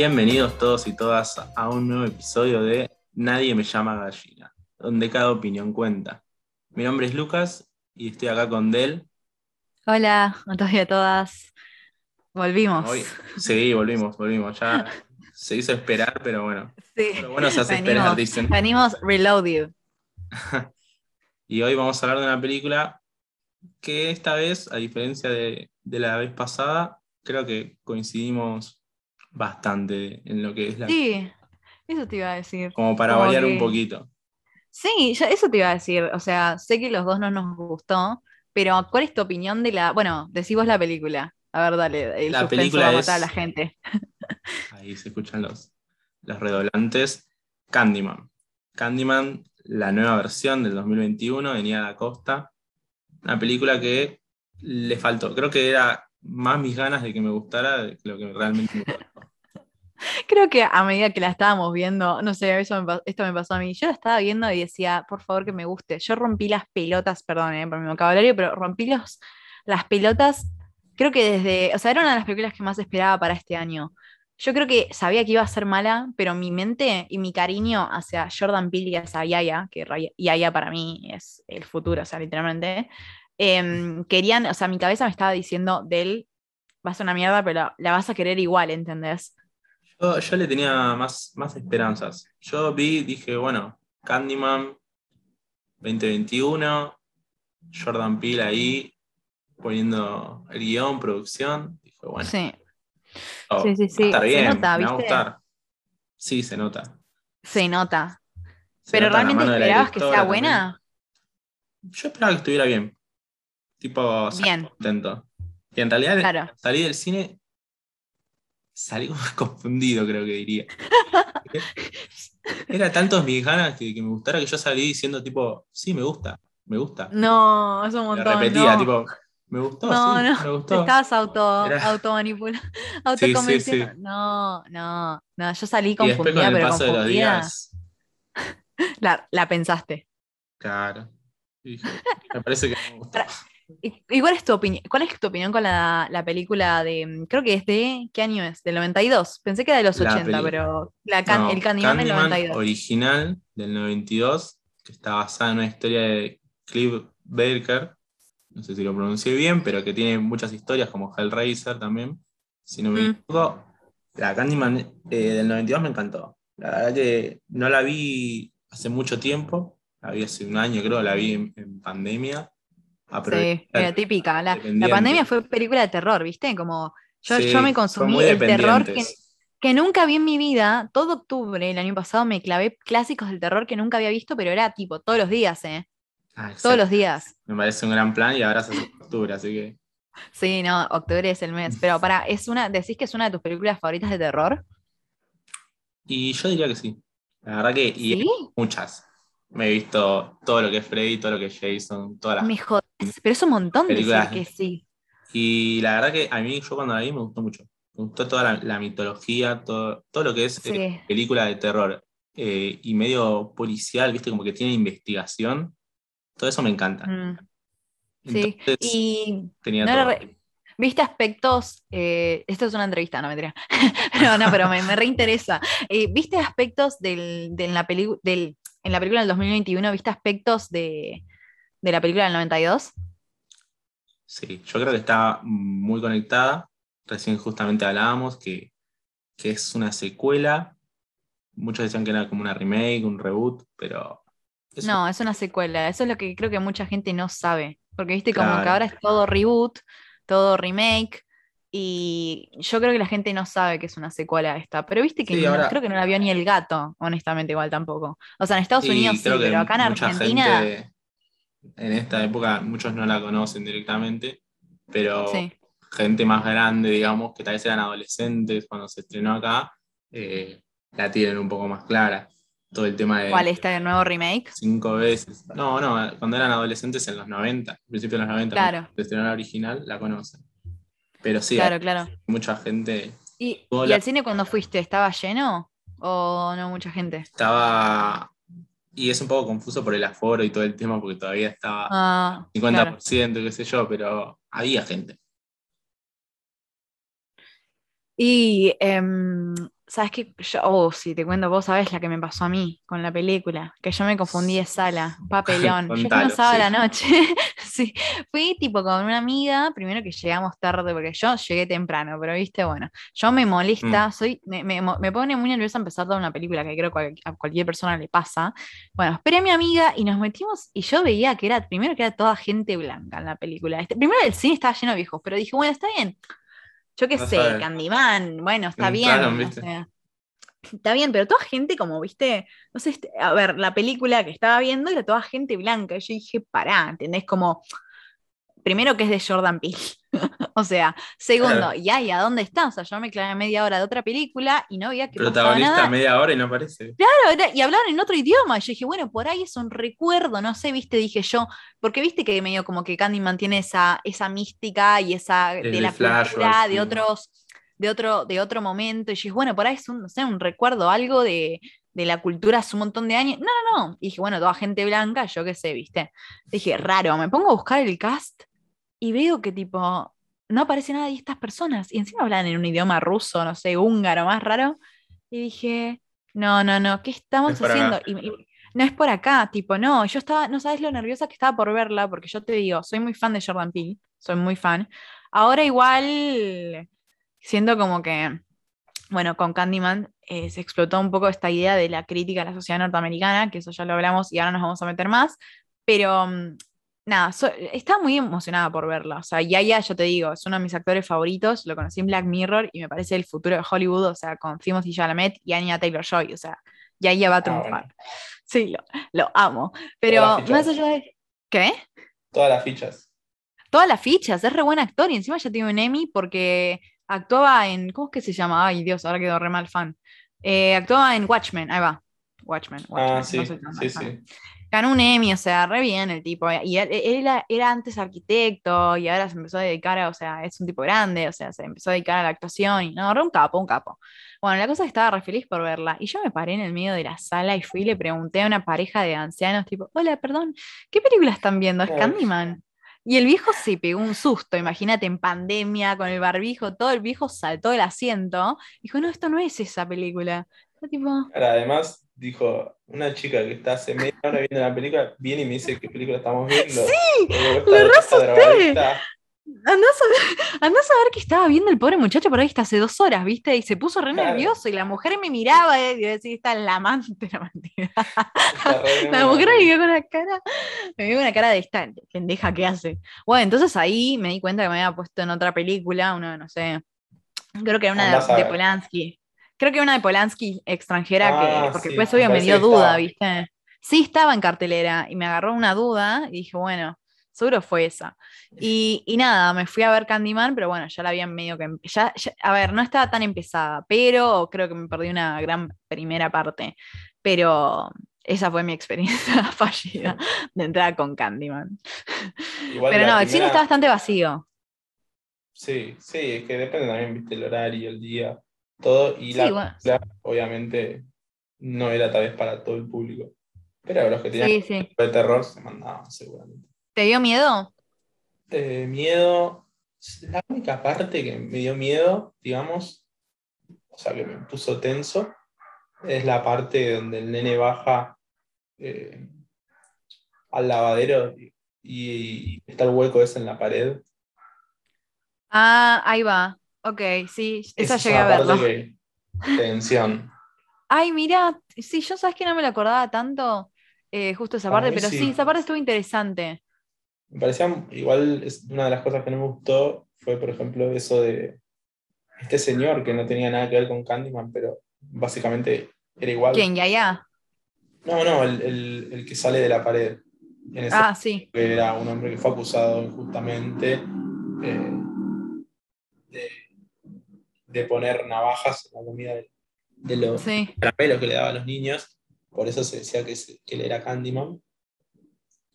[0.00, 5.32] Bienvenidos todos y todas a un nuevo episodio de Nadie me llama gallina, donde cada
[5.32, 6.22] opinión cuenta.
[6.70, 9.08] Mi nombre es Lucas y estoy acá con Del.
[9.86, 11.52] Hola a todos y a todas.
[12.32, 12.88] Volvimos.
[12.88, 13.02] Hoy,
[13.38, 14.60] sí, volvimos, volvimos.
[14.60, 14.86] Ya
[15.34, 16.72] se hizo esperar, pero bueno.
[16.94, 17.20] Sí.
[17.28, 18.48] Bueno se hace Venimos, esperar, dicen.
[18.48, 19.70] venimos reloaded.
[21.48, 23.02] Y hoy vamos a hablar de una película
[23.80, 28.77] que esta vez, a diferencia de, de la vez pasada, creo que coincidimos
[29.30, 30.86] bastante en lo que es la...
[30.88, 31.30] Sí,
[31.86, 32.72] eso te iba a decir.
[32.72, 34.08] Como para Como variar un poquito.
[34.70, 36.04] Sí, ya- eso te iba a decir.
[36.14, 39.72] O sea, sé que los dos no nos gustó, pero ¿cuál es tu opinión de
[39.72, 39.92] la.
[39.92, 41.34] Bueno, decís vos la película.
[41.52, 43.76] A ver, dale, el La película va a matar a la gente.
[44.70, 45.72] Ahí se escuchan los,
[46.22, 47.28] los redoblantes.
[47.70, 48.30] Candyman.
[48.74, 52.52] Candyman, la nueva versión del 2021, venía a la costa.
[53.22, 54.22] Una película que
[54.60, 55.34] le faltó.
[55.34, 58.84] Creo que era más mis ganas de que me gustara de lo que realmente me
[58.84, 59.20] gustó.
[60.28, 63.54] Creo que a medida que la estábamos viendo, no sé, eso me esto me pasó
[63.54, 63.74] a mí.
[63.74, 65.98] Yo la estaba viendo y decía, por favor que me guste.
[65.98, 69.18] Yo rompí las pelotas, perdón eh, por mi vocabulario, pero rompí los,
[69.64, 70.46] las pelotas.
[70.96, 73.56] Creo que desde, o sea, era una de las películas que más esperaba para este
[73.56, 73.92] año.
[74.36, 77.88] Yo creo que sabía que iba a ser mala, pero mi mente y mi cariño
[77.90, 79.84] hacia Jordan Peele y hacia Yaya, que
[80.16, 82.88] Yaya para mí es el futuro, o sea, literalmente,
[83.38, 86.28] em, querían, o sea, mi cabeza me estaba diciendo de él,
[86.86, 89.34] va a una mierda, pero la, vas a querer igual, ¿entendés?
[90.00, 92.26] Yo, yo le tenía más, más esperanzas.
[92.40, 94.76] Yo vi, dije, bueno, Candyman
[95.78, 96.96] 2021,
[97.72, 98.94] Jordan Peele ahí
[99.56, 101.78] poniendo el guion, producción.
[101.82, 102.52] Dije, bueno, Sí.
[103.50, 105.02] oh, Sí, sí, sí, estar se bien, nota, me va a ¿viste?
[105.14, 105.38] gustar.
[106.16, 106.82] Sí, se nota.
[107.42, 108.20] Se nota.
[108.82, 110.50] Se ¿Pero nota realmente esperabas que sea buena?
[110.50, 110.78] también.
[111.82, 112.97] Yo esperaba que estuviera bien.
[113.78, 114.64] Tipo, Bien.
[114.64, 115.26] contento.
[115.74, 116.50] Y en realidad Claro.
[116.56, 117.38] salí del cine,
[118.74, 120.64] salí confundido, creo que diría.
[122.68, 126.02] Era tantos mis ganas que, que me gustara que yo salí diciendo tipo, sí, me
[126.02, 127.08] gusta, me gusta.
[127.12, 128.40] No, es un Lo montón.
[128.40, 128.78] repetía, no.
[128.78, 129.04] tipo,
[129.48, 130.80] me gustó, no, sí, no, me te gustó.
[130.80, 133.92] estabas auto, Era- automanipulando, sí, autoconvenciendo.
[133.94, 134.00] sí.
[134.00, 137.40] No, no, no, yo salí Y después con confundida, el pero paso de los confundida.
[137.40, 137.76] días,
[139.00, 140.08] La, la pensaste.
[140.58, 141.08] claro.
[141.62, 141.86] dije,
[142.34, 143.18] me parece que me gustó.
[143.68, 144.82] Para- ¿Y, y cuál es tu opinión?
[144.88, 148.42] ¿Cuál es tu opinión con la, la película de, creo que es de, ¿qué año
[148.44, 148.62] es?
[148.62, 149.40] Del 92.
[149.44, 152.08] Pensé que era de los La 80, peli- pero la can- No, el Candyman del
[152.08, 152.56] Candyman 92.
[152.56, 157.92] original del 92, que está basada en una historia de Clive Barker,
[158.50, 162.18] no sé si lo pronuncié bien, pero que tiene muchas historias como Hellraiser también,
[162.64, 163.10] si no me Mm.
[163.10, 163.64] equivoco.
[164.14, 164.78] La Candyman
[165.10, 166.38] eh, del 92 me encantó.
[166.56, 171.02] La verdad que no la vi hace mucho tiempo, la vi hace un año creo,
[171.02, 172.50] la vi en, en pandemia.
[173.22, 174.42] Sí, era típica.
[174.42, 176.54] La, la pandemia fue película de terror, ¿viste?
[176.54, 179.04] Como yo, Sí, yo me consumí el terror que,
[179.60, 180.90] que nunca vi en mi vida.
[180.92, 184.50] Todo octubre, el año pasado, me clavé clásicos del terror que nunca había visto, pero
[184.50, 185.88] era tipo todos los días, ¿eh?
[186.36, 187.36] Ah, Todos los días.
[187.46, 189.78] Me parece un gran plan y ahora se hace octubre, así que
[190.32, 191.76] Sí, no, octubre es el mes.
[191.80, 194.64] Pero para, es una, ¿decís que es una de tus películas favoritas de terror?
[196.06, 197.02] Y yo diría que sí.
[197.42, 198.28] La verdad que y ¿Sí?
[198.56, 199.04] muchas.
[199.50, 202.44] Me he visto todo lo que es Freddy, todo lo que es Jason, todas las.
[202.46, 202.84] Me jodes,
[203.22, 204.28] pero es un montón decir Películas.
[204.28, 204.86] que sí.
[205.32, 207.64] Y la verdad que a mí, yo cuando la vi, me gustó mucho.
[207.94, 210.70] Me gustó toda la, la mitología, todo, todo lo que es Sí.
[210.70, 212.04] eh, película de terror
[212.36, 215.74] eh, y medio policial, viste, como que tiene investigación.
[216.36, 217.06] Todo eso me encanta.
[217.06, 217.38] Mm,
[218.26, 218.56] sí.
[218.60, 220.04] Entonces, Y tenía no todo.
[220.06, 220.34] re-
[220.80, 221.82] ¿Viste aspectos?
[221.90, 223.34] eh, esto es una entrevista, no me
[224.22, 225.60] no, no, pero me, me reinteresa.
[225.88, 228.56] Eh, ¿Viste aspectos del, de la pelicu- del,
[228.88, 229.92] en la película del 2021?
[229.92, 231.22] ¿Viste aspectos de,
[231.82, 232.92] de la película del 92?
[234.24, 236.70] Sí, yo creo que está muy conectada.
[237.06, 238.72] Recién justamente hablábamos que,
[239.36, 240.74] que es una secuela.
[241.54, 244.24] Muchos decían que era como una remake, un reboot, pero...
[244.84, 245.88] No, es una secuela.
[245.88, 247.78] Eso es lo que creo que mucha gente no sabe.
[247.94, 249.80] Porque viste como que ahora es todo reboot,
[250.24, 251.24] todo remake.
[251.70, 254.86] Y yo creo que la gente no sabe que es una secuela esta.
[254.86, 257.52] Pero viste que Sí, no- ahora- creo que no la vio ni el gato, honestamente,
[257.52, 258.18] igual tampoco.
[258.38, 260.44] O sea, en Estados Unidos sí, pero acá en Argentina.
[260.60, 260.92] gente
[261.76, 264.42] en esta época, muchos no la conocen directamente,
[264.90, 265.52] pero Sí.
[265.92, 269.72] gente más grande, digamos, que tal vez eran adolescentes cuando se estrenó acá,
[270.10, 270.62] eh,
[270.92, 272.28] la tienen un poco más clara.
[272.72, 274.50] Todo el tema de ¿Cuál este nuevo remake?
[274.54, 275.46] cinco veces.
[275.54, 278.78] No, no, cuando eran adolescentes en los 90, al principio de los 90, Claro.
[278.78, 280.40] cuando se estrenó la original, la conocen.
[281.22, 282.10] Pero sí, Claro, hay claro.
[282.26, 285.70] mucha gente ¿Y, y al cine cuando fuiste, estaba lleno?
[286.00, 287.16] ¿O no mucha gente?
[287.18, 288.30] estaba.
[288.94, 291.88] Y es un poco confuso por el aforo y todo el tema, porque todavía estaba
[291.90, 293.46] Ah, 50%, claro.
[293.46, 295.18] qué sé yo, pero había gente.
[298.16, 299.54] Y em,
[299.88, 300.34] ¿Sabes qué?
[300.38, 303.10] Yo, oh, sí, te cuento, vos sabés la que me pasó a mí con la
[303.10, 305.88] película, que yo me confundí de sala, papelón.
[305.88, 306.76] yo Contalo, un sábado a la sí.
[306.76, 307.94] noche, sí,
[308.30, 312.64] fui tipo con una amiga, primero que llegamos tarde, porque yo llegué temprano, pero viste,
[312.64, 316.64] bueno, yo me molesta, soy, me, me, me pone muy nerviosa empezar toda una película,
[316.64, 318.52] que creo que a cualquier persona le pasa.
[318.92, 322.02] Bueno, esperé a mi amiga y nos metimos, y yo veía que era, primero que
[322.02, 323.80] era toda gente blanca en la película.
[323.80, 326.18] Este, primero el cine estaba lleno de viejos, pero dije, bueno, está bien.
[326.98, 327.60] Yo qué No sé, sabe.
[327.60, 329.10] Candyman, bueno, está bien.
[329.10, 329.88] Entraron, o sea,
[330.62, 334.30] está bien, pero toda gente como, viste, no sé, este- a ver, la película que
[334.30, 335.96] estaba viendo era toda gente blanca.
[335.96, 337.24] Y yo dije, pará, ¿entendés?
[337.24, 337.62] Como,
[338.68, 339.78] primero que es de Jordan Peele.
[340.54, 342.66] o sea, segundo, y ay, ¿a dónde está?
[342.66, 345.70] O sea, yo me clavé media hora de otra película y no veía que Protagonista
[345.76, 345.88] nada.
[345.88, 346.94] media hora y no aparece.
[346.96, 348.58] Claro, era- y hablaban en otro idioma.
[348.58, 351.46] Yo dije, bueno, por ahí es un recuerdo, no sé, viste, dije yo,
[351.80, 355.80] porque viste que medio como que Candyman tiene esa, esa mística y esa El de
[355.80, 356.72] la flashback, cultura, sí.
[356.74, 357.30] de otros,
[357.78, 359.12] de otro, de otro momento.
[359.12, 361.60] Y dije, bueno, por ahí es un, no sé, un recuerdo, algo de,
[361.92, 363.38] de la cultura hace un montón de años.
[363.40, 363.96] No, no, no.
[364.00, 366.12] Y dije, bueno, toda gente blanca, yo qué sé, viste.
[366.46, 368.44] Dije, raro, me pongo a buscar el cast
[369.00, 370.14] y veo que tipo,
[370.48, 371.92] no aparece nada de estas personas.
[371.92, 374.78] Y encima hablan en un idioma ruso, no sé, húngaro, más raro.
[375.30, 376.02] Y dije,
[376.34, 378.00] no, no, no, ¿qué estamos Es haciendo?
[378.06, 378.32] y-
[378.74, 381.72] no es por acá, tipo, no, yo estaba, no sabes lo nerviosa que estaba por
[381.72, 384.88] verla, porque yo te digo, soy muy fan de Jordan Peele, soy muy fan.
[385.32, 386.88] Ahora igual
[387.40, 388.40] siento como que,
[389.10, 392.54] bueno, con Candyman eh, se explotó un poco esta idea de la crítica a la
[392.54, 395.36] sociedad norteamericana, que eso ya lo hablamos y ahora nos vamos a meter más,
[395.84, 396.56] pero mm,
[397.08, 400.56] nada, so- estaba muy emocionada por verla, o sea, Yaya, yo te digo, es uno
[400.58, 403.62] de mis actores favoritos, lo conocí en Black Mirror y me parece el futuro de
[403.68, 406.58] Hollywood, o sea, con Timothy Chalamet y Anya Taylor-Joy, o sea,
[407.00, 407.70] Yaya va a Ah, triunfar.
[407.70, 407.88] bueno.
[408.44, 408.78] Sí, lo,
[409.12, 409.72] lo amo.
[410.00, 411.16] Pero más allá de.
[411.50, 411.72] ¿Qué?
[412.32, 413.10] Todas las fichas.
[413.70, 417.68] Todas las fichas, es re buen actor y encima ya tiene un Emmy porque actuaba
[417.68, 417.90] en.
[417.90, 418.66] ¿Cómo es que se llama?
[418.66, 419.96] Ay, Dios, ahora quedó re mal fan.
[420.42, 422.02] Eh, actuaba en Watchmen, ahí va.
[422.44, 422.82] Watchmen.
[422.88, 424.20] Watchmen, Ah, sí, sí, sí.
[424.70, 426.50] Ganó un Emmy, o sea, re bien el tipo.
[426.62, 430.14] Y él, él era, era antes arquitecto y ahora se empezó a dedicar a, o
[430.14, 432.94] sea, es un tipo grande, o sea, se empezó a dedicar a la actuación y
[432.94, 433.98] no, re un capo, un capo.
[434.40, 435.96] Bueno, la cosa es que estaba re feliz por verla.
[436.00, 438.42] Y yo me paré en el medio de la sala y fui y le pregunté
[438.42, 440.54] a una pareja de ancianos, tipo, hola, perdón,
[440.90, 441.84] ¿qué película están viendo?
[441.84, 441.90] ¿Es.
[441.90, 442.62] Candyman?
[443.04, 447.00] Y el viejo se pegó un susto, imagínate, en pandemia, con el barbijo, todo el
[447.00, 448.58] viejo saltó del asiento.
[448.82, 450.46] Dijo, no, esto no es esa película.
[450.82, 455.14] Yo tipo, Ahora, además, dijo, una chica que está hace media hora viendo la película,
[455.18, 456.82] viene y me dice qué película estamos viendo.
[456.86, 457.28] Sí,
[457.64, 458.74] lo re asusté.
[459.64, 462.62] Andás a, ver, andás a ver que estaba viendo el pobre muchacho por ahí hasta
[462.62, 463.56] hace dos horas, ¿viste?
[463.56, 464.28] Y se puso re Claro.
[464.30, 467.90] nervioso y la mujer me miraba eh, y yo decía, está la amante, la mentira.
[469.10, 470.42] La mujer me vio con una cara,
[470.98, 472.98] me vio con una cara de esta pendeja que hace.
[473.26, 476.46] Bueno, entonces ahí me di cuenta que me había puesto en otra película, una, no
[476.50, 476.82] sé,
[477.64, 478.44] creo que era una de, de.
[478.44, 479.18] Polanski.
[479.58, 482.96] Creo que una de Polanski extranjera, que, Ah, porque sí, me obvio me dio duda.
[482.96, 483.48] ¿viste?
[483.80, 486.98] Sí, estaba en cartelera y me agarró una duda y dije, bueno,
[487.32, 488.16] seguro fue esa.
[488.60, 491.64] Y, y nada, me fui a ver Candyman, pero bueno, ya la habían medio que...
[491.64, 495.40] em- Ya, ya- a ver, no estaba tan empezada, pero creo que me perdí una
[495.40, 496.76] gran primera parte.
[497.22, 497.90] Pero
[498.24, 500.16] esa fue mi experiencia fallida
[500.54, 501.78] de entrada con Candyman.
[502.74, 504.46] Igual pero no, el cine está bastante vacío.
[505.52, 508.38] Sí, sí, es que depende también, viste, el horario, el día,
[508.80, 509.16] todo.
[509.18, 509.76] Y la bueno.
[510.22, 511.04] obviamente,
[511.58, 513.32] no era tal vez para todo el público.
[513.82, 514.88] Pero los que tenían Sí, sí.
[514.96, 516.68] de terror se mandaban seguramente.
[516.94, 517.72] ¿Te dio miedo?
[518.50, 519.66] Eh, miedo,
[520.22, 523.06] la única parte que me dio miedo, digamos,
[523.88, 525.34] o sea, que me puso tenso,
[526.04, 528.18] es la parte donde el nene baja
[528.78, 529.28] eh,
[530.50, 534.00] al lavadero y, y está el hueco ese en la pared.
[535.50, 536.58] Ah, ahí va.
[536.90, 538.56] Ok, sí, esa es llegué a verla.
[538.56, 538.94] que-
[539.56, 540.30] tensión.
[540.88, 543.70] Ay, mira, sí, yo sabes que no me la acordaba tanto,
[544.10, 545.18] eh, justo esa A parte, pero sí.
[545.18, 545.30] sí.
[545.30, 546.62] esa parte estuvo interesante.
[547.30, 550.90] Me parecía, igual, es una de las cosas que no me gustó fue, por ejemplo,
[550.92, 551.60] eso de
[552.40, 556.54] este señor que no tenía nada que ver con Candyman, pero básicamente era igual.
[556.54, 556.74] ¿Quién?
[556.74, 557.26] Yaya.
[558.06, 560.18] No, no, el, el- el que sale de la pared.
[560.72, 561.50] En ese Ah, sí.
[561.52, 563.94] que era un hombre que fue acusado injustamente
[564.62, 564.92] eh,
[567.68, 569.50] de poner navajas en la comida de,
[569.96, 570.74] de los Sí.
[570.80, 572.18] caramelos que le daba a los niños.
[572.50, 574.60] Por eso se decía que, se- que él era Candyman.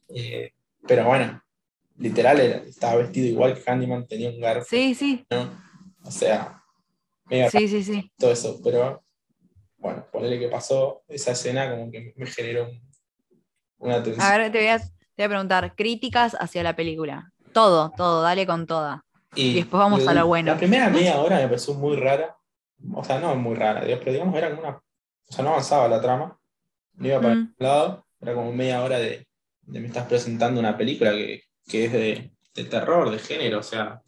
[0.10, 0.52] Eh,
[0.88, 1.42] pero bueno,
[1.98, 5.26] literal era- estaba vestido igual que Candyman, tenía un garfio, Sí, sí.
[6.04, 6.62] o sea,
[7.26, 8.12] medio Sí, sí, sí.
[8.18, 9.04] todo eso, pero
[9.78, 12.82] bueno, ponerle que pasó esa escena como que me generó un-
[13.78, 14.26] una tensión.
[14.26, 14.86] A ver, te voy a, te
[15.18, 17.32] voy a preguntar, críticas hacia la película.
[17.54, 19.06] Todo, todo, dale con toda.
[19.36, 20.52] Y después vamos a lo bueno.
[20.52, 22.38] La primera media hora me pareció muy rara,
[22.94, 26.02] o sea, no muy rara, pero digamos era como una, o sea, no avanzaba la
[26.02, 26.40] trama,
[26.96, 27.38] no iba para Mm.
[27.40, 29.28] ningún lado, era como media hora de,
[29.62, 33.64] de me estás presentando una película que, que es de, de terror, de género, o
[33.64, 34.02] sea,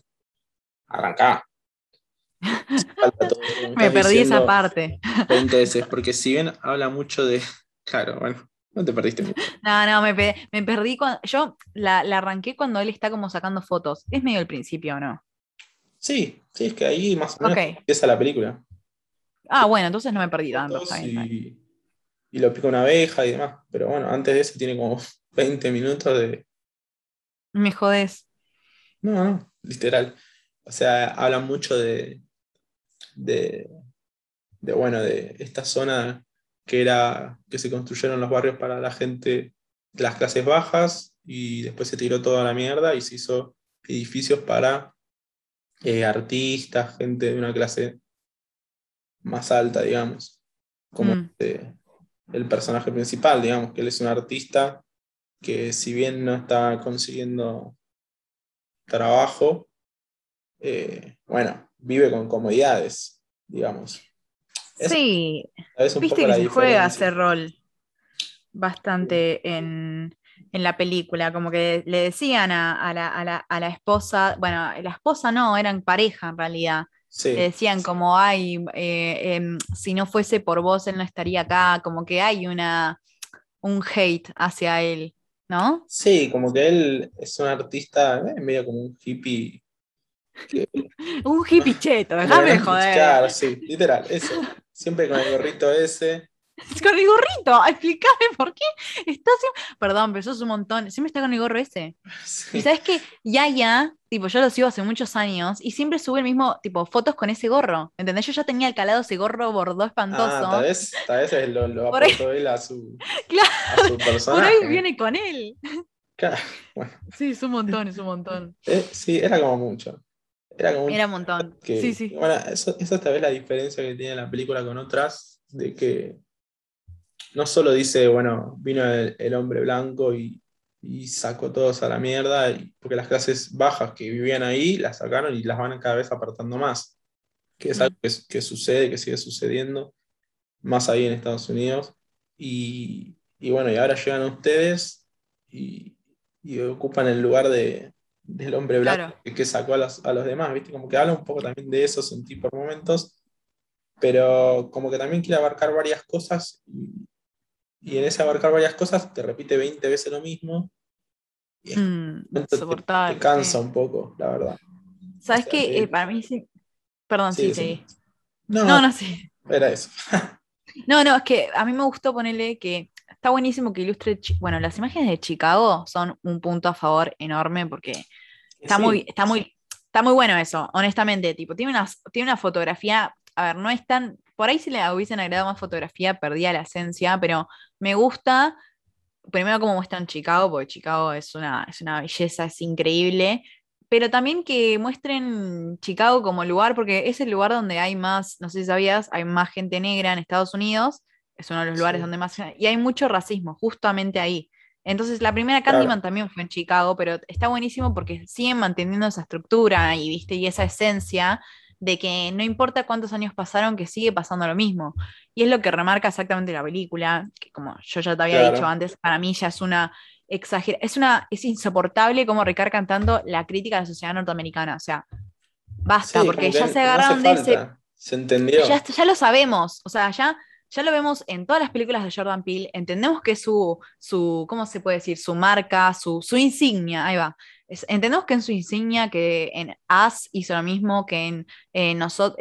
[0.88, 1.44] arrancá.
[3.77, 5.00] Me perdí esa parte.
[5.27, 7.41] 20 veces, porque si bien habla mucho de,
[7.84, 9.41] claro, bueno, no te perdiste mucho.
[9.63, 11.20] No, no, me, pe- me perdí cuando.
[11.24, 14.05] Yo la, la arranqué cuando él está como sacando fotos.
[14.12, 15.24] Es medio el principio, ¿no?
[15.98, 18.63] Sí, sí, es que ahí más o menos empieza la película.
[19.50, 20.84] Ah, bueno, entonces no me perdí tanto.
[21.03, 21.58] y,
[22.32, 23.58] y lo pica una abeja y demás.
[23.72, 24.98] Pero bueno, antes de eso tiene como
[25.32, 26.46] 20 minutos de.
[27.53, 28.27] Me jodés.
[29.01, 30.15] No, no, literal.
[30.63, 32.22] O sea, habla mucho de.
[33.15, 33.70] de.
[34.62, 36.24] de, bueno, de esta zona
[36.66, 37.40] que era.
[37.50, 39.54] que se construyeron los barrios para la gente
[39.94, 44.40] de las clases bajas y después se tiró toda la mierda y se hizo edificios
[44.40, 44.94] para
[45.84, 48.00] eh, artistas, gente de una clase
[49.22, 50.42] más alta, digamos.
[50.92, 51.26] Como Mm.
[51.26, 51.76] este,
[52.34, 54.84] el personaje principal, digamos, que él es un artista
[55.42, 57.76] que si bien no está consiguiendo
[58.86, 59.70] trabajo,
[60.60, 64.02] eh, bueno, vive con comodidades, digamos.
[64.77, 65.44] Es- Sí,
[65.77, 67.53] ¿Sabes un viste que se juega ese rol
[68.53, 70.15] bastante en,
[70.51, 71.34] en la película.
[71.34, 75.32] Como que le decían a, a la, a la- a la esposa, bueno, la esposa
[75.32, 76.86] no, eran pareja en realidad.
[77.10, 81.41] Sí, Le decían como, ay, eh, em, si no fuese por vos, él no estaría
[81.41, 81.82] acá.
[81.84, 83.01] Como que hay una,
[83.62, 85.15] un hate hacia él,
[85.50, 85.88] ¿no?
[85.88, 89.63] sí, como que él es un artista eh, medio como un hippie.
[90.48, 90.70] que-
[91.25, 92.94] Un hippie cheto, déjame de joder.
[92.94, 94.34] Claro, sí, literal, eso.
[94.75, 96.29] Siempre con el gorrito ese.
[96.84, 98.63] Con el gorrito, explícame por qué
[99.05, 99.62] está siempre.
[99.77, 100.89] Perdón, pero sos un montón.
[100.89, 101.96] Siempre está con el gorro ese.
[102.24, 102.60] Sí.
[102.60, 106.24] Y sabes que Yaya, tipo, yo lo sigo hace muchos años y siempre sube el
[106.24, 107.94] mismo, tipo, fotos con ese gorro.
[107.98, 108.25] ¿Entendés?
[108.27, 110.24] Yo ya tenía calado ese gorro bordó espantoso.
[110.32, 114.32] Ah, tal vez, tal vez es lo, lo aportó él a su, Claro, a su
[114.32, 115.58] Por ahí viene con él.
[116.15, 116.38] Claro,
[116.74, 118.55] bueno, Sí, es un montón, es un montón.
[118.65, 120.01] eh, sí, era como mucho.
[120.58, 121.58] Era como un Era un montón.
[121.64, 122.10] que, Sí, sí.
[122.10, 122.76] Bueno, eso,
[123.12, 126.18] vez la diferencia que tiene la película con otras, de que
[127.34, 130.42] no solo dice, bueno, vino el, el hombre blanco y,
[130.82, 135.00] y sacó todos a la mierda, y- porque las clases bajas que vivían ahí las
[135.00, 136.98] sacaron y las van cada vez apartando más,
[137.58, 139.94] que es algo que, que sucede, que sigue sucediendo,
[140.62, 141.94] más ahí en Estados Unidos.
[142.38, 145.08] Y, y bueno, y ahora llegan ustedes
[145.50, 145.98] y,
[146.44, 147.94] y ocupan el lugar de,
[148.27, 149.22] del hombre blanco Claro.
[149.24, 150.72] que, que sacó a los, a los demás, ¿viste?
[150.72, 153.15] Como que habla un poco también de eso, sentí por momentos,
[154.00, 157.08] pero como que también quiere abarcar varias cosas y,
[157.82, 160.70] y en ese abarcar varias cosas te repite 20 veces lo mismo
[161.63, 162.20] y es- Mm,
[163.08, 164.58] te- cansa un poco, la verdad.
[165.22, 165.65] ¿Sabes o sea, qué?
[165.65, 165.77] sí.
[165.77, 166.48] Eh, para mí sí.
[167.08, 167.86] Perdón, sí, Sí, sí.
[167.88, 167.96] sí.
[168.48, 169.32] No, No, no, sí.
[169.50, 169.89] era eso.
[170.88, 172.89] No, no, es que a mí me gustó ponerle que
[173.25, 174.20] está buenísimo que ilustre.
[174.39, 178.05] Bueno, las imágenes de Chicago son un punto a favor enorme porque
[178.60, 181.34] está Sí, muy, está muy, está muy bueno eso, honestamente.
[181.34, 183.15] Tipo, tiene una, tiene una fotografía.
[183.36, 184.20] A ver, no es tan.
[184.36, 187.48] Por ahí si le hubiesen agregado más fotografía, perdía la esencia, pero
[187.79, 188.55] me gusta.
[189.32, 193.44] Primero, como muestran Chicago, porque Chicago es una, es una belleza, es increíble.
[193.89, 198.51] Pero también que muestren Chicago como lugar, porque es el lugar donde hay más, no
[198.51, 201.01] sé si sabías, hay más gente negra en Estados Unidos.
[201.38, 202.01] Es uno de los lugares Sí.
[202.04, 202.38] donde más.
[202.58, 204.50] Y hay mucho racismo, justamente ahí.
[204.84, 205.80] Entonces, la primera Claro.
[205.80, 210.36] Candyman también fue en Chicago, pero está buenísimo porque siguen manteniendo esa estructura y, ¿viste?
[210.36, 211.42] y esa esencia
[211.80, 214.94] de que no importa cuántos años pasaron, que sigue pasando lo mismo.
[215.34, 218.56] Y es lo que remarca exactamente la película, que como yo ya te había Claro.
[218.56, 219.92] dicho antes, para mí ya es una
[220.27, 224.75] exageración, es una, es insoportable como Ricard cantando la crítica a la sociedad norteamericana.
[224.75, 225.06] O sea,
[225.68, 227.70] basta, Sí, porque ya se no agarraron de ese.
[227.96, 228.65] Se entendió.
[228.68, 230.38] ya, ya lo sabemos, o sea, ya,
[230.70, 234.66] ya lo vemos en todas las películas de Jordan Peele, entendemos que su, su, ¿cómo
[234.66, 235.18] se puede decir?
[235.18, 237.36] Su marca, su, su insignia, ahí va.
[237.68, 241.98] Es- entendemos que en su insignia, que en Us hizo lo mismo, que en, eh,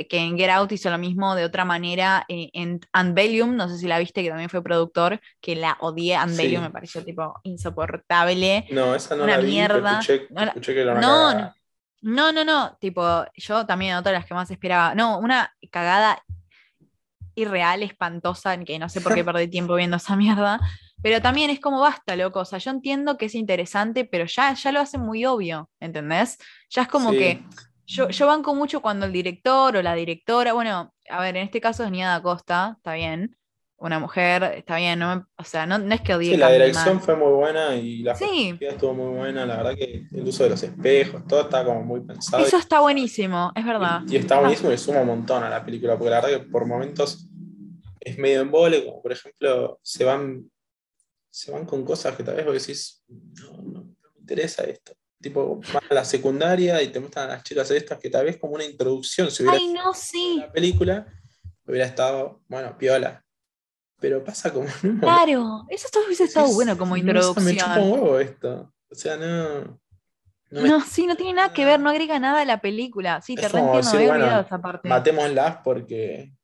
[0.08, 3.78] que en Get Out hizo lo mismo de otra manera, eh, en Unbellium, no sé
[3.78, 6.66] si la viste, que también fue productor, que la odié, Unbellium Sí.
[6.68, 8.66] me pareció tipo insoportable.
[8.70, 10.00] No, esa no una la vi, mierda.
[10.00, 11.56] escuché, No la- escuché que una no, cagada.
[12.02, 14.94] No, no, no, tipo, yo también otra de las que más esperaba.
[14.94, 16.22] No, una cagada
[17.34, 20.60] irreal, espantosa, en que no sé por qué perdí tiempo viendo esa mierda.
[21.02, 22.40] Pero también es como basta, loco.
[22.40, 26.38] O sea, yo entiendo que es interesante, pero ya, ya lo hace muy obvio, ¿entendés?
[26.70, 27.18] Ya es como Sí.
[27.18, 27.42] que
[27.86, 31.60] yo, yo banco mucho cuando el director o la directora, bueno, a ver, en este
[31.60, 33.36] caso es Nia da Costa, está bien.
[33.76, 36.50] Una mujer, está bien, no me- o sea, no, no es que odie Sí, la
[36.50, 38.56] dirección fue muy buena y la Sí.
[38.60, 39.44] estuvo muy buena.
[39.44, 42.44] La verdad que el uso de los espejos, todo estaba como muy pensado.
[42.46, 44.02] Eso está buenísimo, es verdad.
[44.08, 46.48] Y, y está buenísimo y suma un montón a la película, porque la verdad que
[46.48, 47.26] por momentos
[48.00, 50.50] es medio embole, como por ejemplo, se van,
[51.30, 54.92] se van con cosas que tal vez vos decís, no, no, no me interesa esto.
[55.20, 58.36] Tipo, van a la secundaria y te muestran a las chicas estas que tal vez
[58.38, 61.06] como una introducción, si hubiera Ay, no, sí, la película,
[61.66, 63.23] hubiera estado, bueno, piola.
[64.04, 65.06] Pero pasa como en un momento.
[65.06, 67.90] claro, eso todo hubiese estado bueno como "No, Me chupa un introducción.
[67.90, 68.74] huevo esto.
[68.90, 69.60] O sea, no.
[70.50, 73.22] no me- No, sí, no tiene nada que ver, no agrega nada a la película.
[73.22, 74.88] Sí, te reentiendo, decir, había bueno, olvidado esa parte.
[74.90, 76.34] Matémoslas porque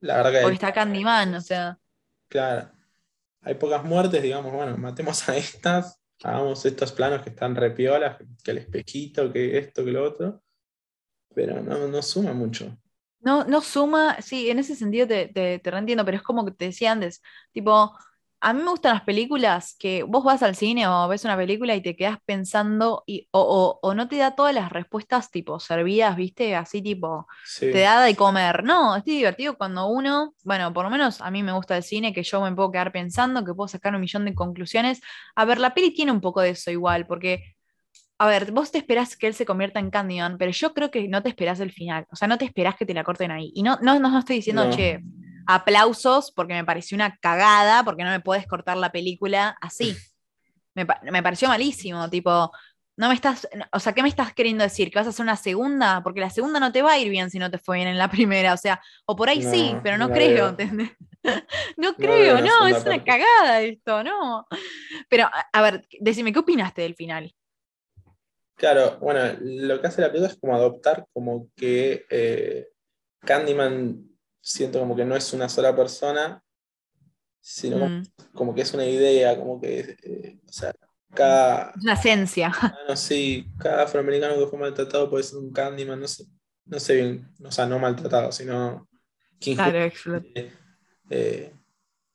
[0.00, 1.78] la verdad que Porque hay, está Candyman, o sea.
[2.28, 2.72] claro,
[3.42, 8.50] hay pocas muertes, digamos, bueno, matemos a estas, hagamos estos planos que están repiolas, que
[8.50, 10.42] el espejito, que esto, que lo otro.
[11.32, 12.76] Pero no, no suma mucho.
[13.24, 16.52] No, no suma, sí, en ese sentido te, te, te reentiendo, pero es como que
[16.52, 17.92] te decía antes, tipo,
[18.40, 21.74] a mí me gustan las películas que vos vas al cine o ves una película
[21.74, 25.58] y te quedas pensando y, o, o- o no te da todas las respuestas tipo
[25.58, 26.54] servidas, ¿viste?
[26.54, 27.70] Así tipo, Sí.
[27.72, 28.62] te da de comer.
[28.64, 32.12] No, es divertido cuando uno, bueno, por lo menos a mí me gusta el cine,
[32.12, 35.00] que yo me puedo quedar pensando, que puedo sacar un millón de conclusiones.
[35.34, 37.53] A ver, la peli tiene un poco de eso igual, porque,
[38.24, 41.06] a ver, vos te esperás que él se convierta en Candyman, pero yo creo que
[41.08, 43.52] no te esperás el final, o sea, no te esperás que te la corten ahí.
[43.54, 44.70] Y no, no, no, estoy diciendo, No.
[44.76, 45.00] che,
[45.46, 49.96] aplausos porque me pareció una cagada, porque no me puedes cortar la película así.
[50.74, 52.50] Me, pa- me pareció malísimo, tipo,
[52.96, 54.90] no me estás, o sea, ¿qué me estás queriendo decir?
[54.90, 56.02] ¿Que vas a hacer una segunda?
[56.02, 57.98] Porque la segunda no te va a ir bien si no te fue bien en
[57.98, 60.48] la primera, o sea, o por ahí No, sí, pero no, no creo.
[60.48, 60.90] ¿entendés?
[61.76, 63.04] no creo, no, es una parte.
[63.04, 64.46] cagada esto, no.
[65.08, 67.34] Pero, a ver, decime, ¿qué opinaste del final?
[68.56, 72.68] Claro, bueno, lo que hace la película es como adoptar como que eh,
[73.20, 74.08] Candyman
[74.40, 76.42] siento como que no es una sola persona,
[77.40, 80.72] sino como, Mm, como que es una idea, como que, eh, o sea,
[81.12, 82.52] cada, es una esencia.
[82.88, 86.24] no sé, cada afroamericano que fue maltratado puede ser un Candyman, no sé,
[86.66, 88.88] no sé bien, o sea, no maltratado, sino
[89.40, 89.78] que Claro,
[91.10, 91.52] eh,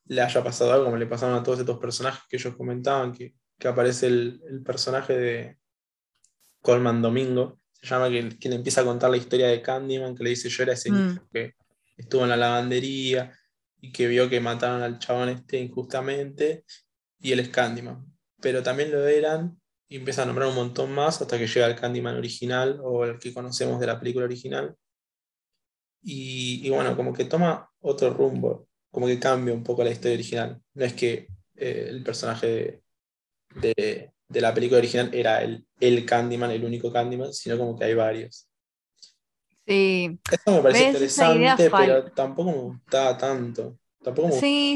[0.05, 3.35] le haya pasado algo como le pasaron a todos estos personajes que ellos comentaban, que,
[3.57, 5.58] que aparece el, el personaje de
[6.61, 10.31] Colman Domingo, se llama que, le empieza a contar la historia de Candyman, que le
[10.31, 10.95] dice yo era ese Mm.
[10.95, 11.53] niño que
[11.97, 13.33] estuvo en la lavandería
[13.81, 16.65] y que vio que mataron al chabón este injustamente,
[17.19, 18.05] y él es Candyman.
[18.41, 21.75] Pero también lo eran, y empieza a nombrar un montón más hasta que llega el
[21.75, 24.75] Candyman original, o el que conocemos de la película original.
[26.01, 30.15] Y, y bueno, como que toma otro rumbo, como que cambia un poco la historia
[30.15, 30.61] original.
[30.73, 32.83] No es que eh, el personaje de,
[33.75, 37.85] de- de la película original era el, el Candyman, el único Candyman, sino como que
[37.85, 38.47] hay varios.
[39.67, 43.77] Sí, Eso me parece interesante, pero tampoco me gustaba tanto.
[44.01, 44.75] Tampoco me sí.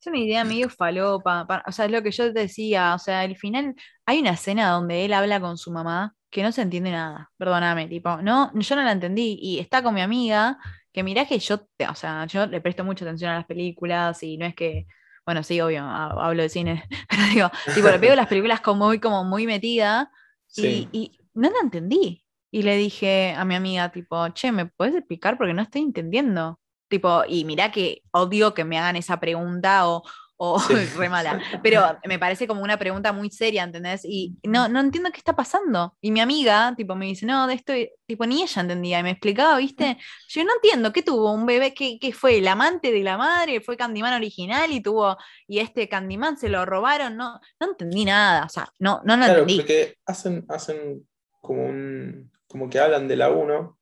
[0.00, 1.46] Es una idea medio falopa.
[1.46, 2.94] pa- O sea, es lo que yo te decía.
[2.94, 6.52] O sea, al final hay una escena donde él habla con su mamá que no
[6.52, 7.30] se entiende nada.
[7.36, 9.38] Perdóname, tipo, no, yo no la entendí.
[9.40, 10.58] Y está con mi amiga,
[10.92, 11.56] que mirá que yo,
[11.90, 14.86] o sea, yo le presto mucha atención a las películas y no es que,
[15.26, 18.86] bueno, sí, obvio, ha- hablo de cine, pero digo, tipo, le pego las películas como
[18.86, 20.10] muy, como muy metida
[20.46, 20.88] Sí.
[20.92, 22.24] y, y no la entendí.
[22.50, 25.36] Y le dije a mi amiga, tipo, che, ¿me puedes explicar?
[25.36, 26.60] Porque no estoy entendiendo.
[26.88, 30.02] Tipo, y mirá que odio que me hagan esa pregunta o,
[30.38, 30.74] o Sí.
[30.96, 31.40] re mala.
[31.62, 34.04] Pero me parece como una pregunta muy seria, ¿entendés?
[34.04, 35.96] Y no, no entiendo qué está pasando.
[36.00, 37.72] Y mi amiga, tipo, me dice, no, de esto,
[38.06, 39.00] tipo, ni ella entendía.
[39.00, 39.96] Y me explicaba, ¿viste?
[40.28, 41.32] Yo no entiendo, ¿qué tuvo?
[41.32, 43.60] ¿Un bebé que, que fue el amante de la madre?
[43.60, 45.16] ¿Fue Candyman original y tuvo,
[45.48, 47.16] y este Candyman se lo robaron?
[47.16, 48.44] No, no entendí nada.
[48.44, 49.56] O sea, no, no lo Claro, entendí.
[49.56, 51.08] porque hacen, hacen
[51.40, 52.30] como un.
[52.48, 53.78] como que hablan de la 1,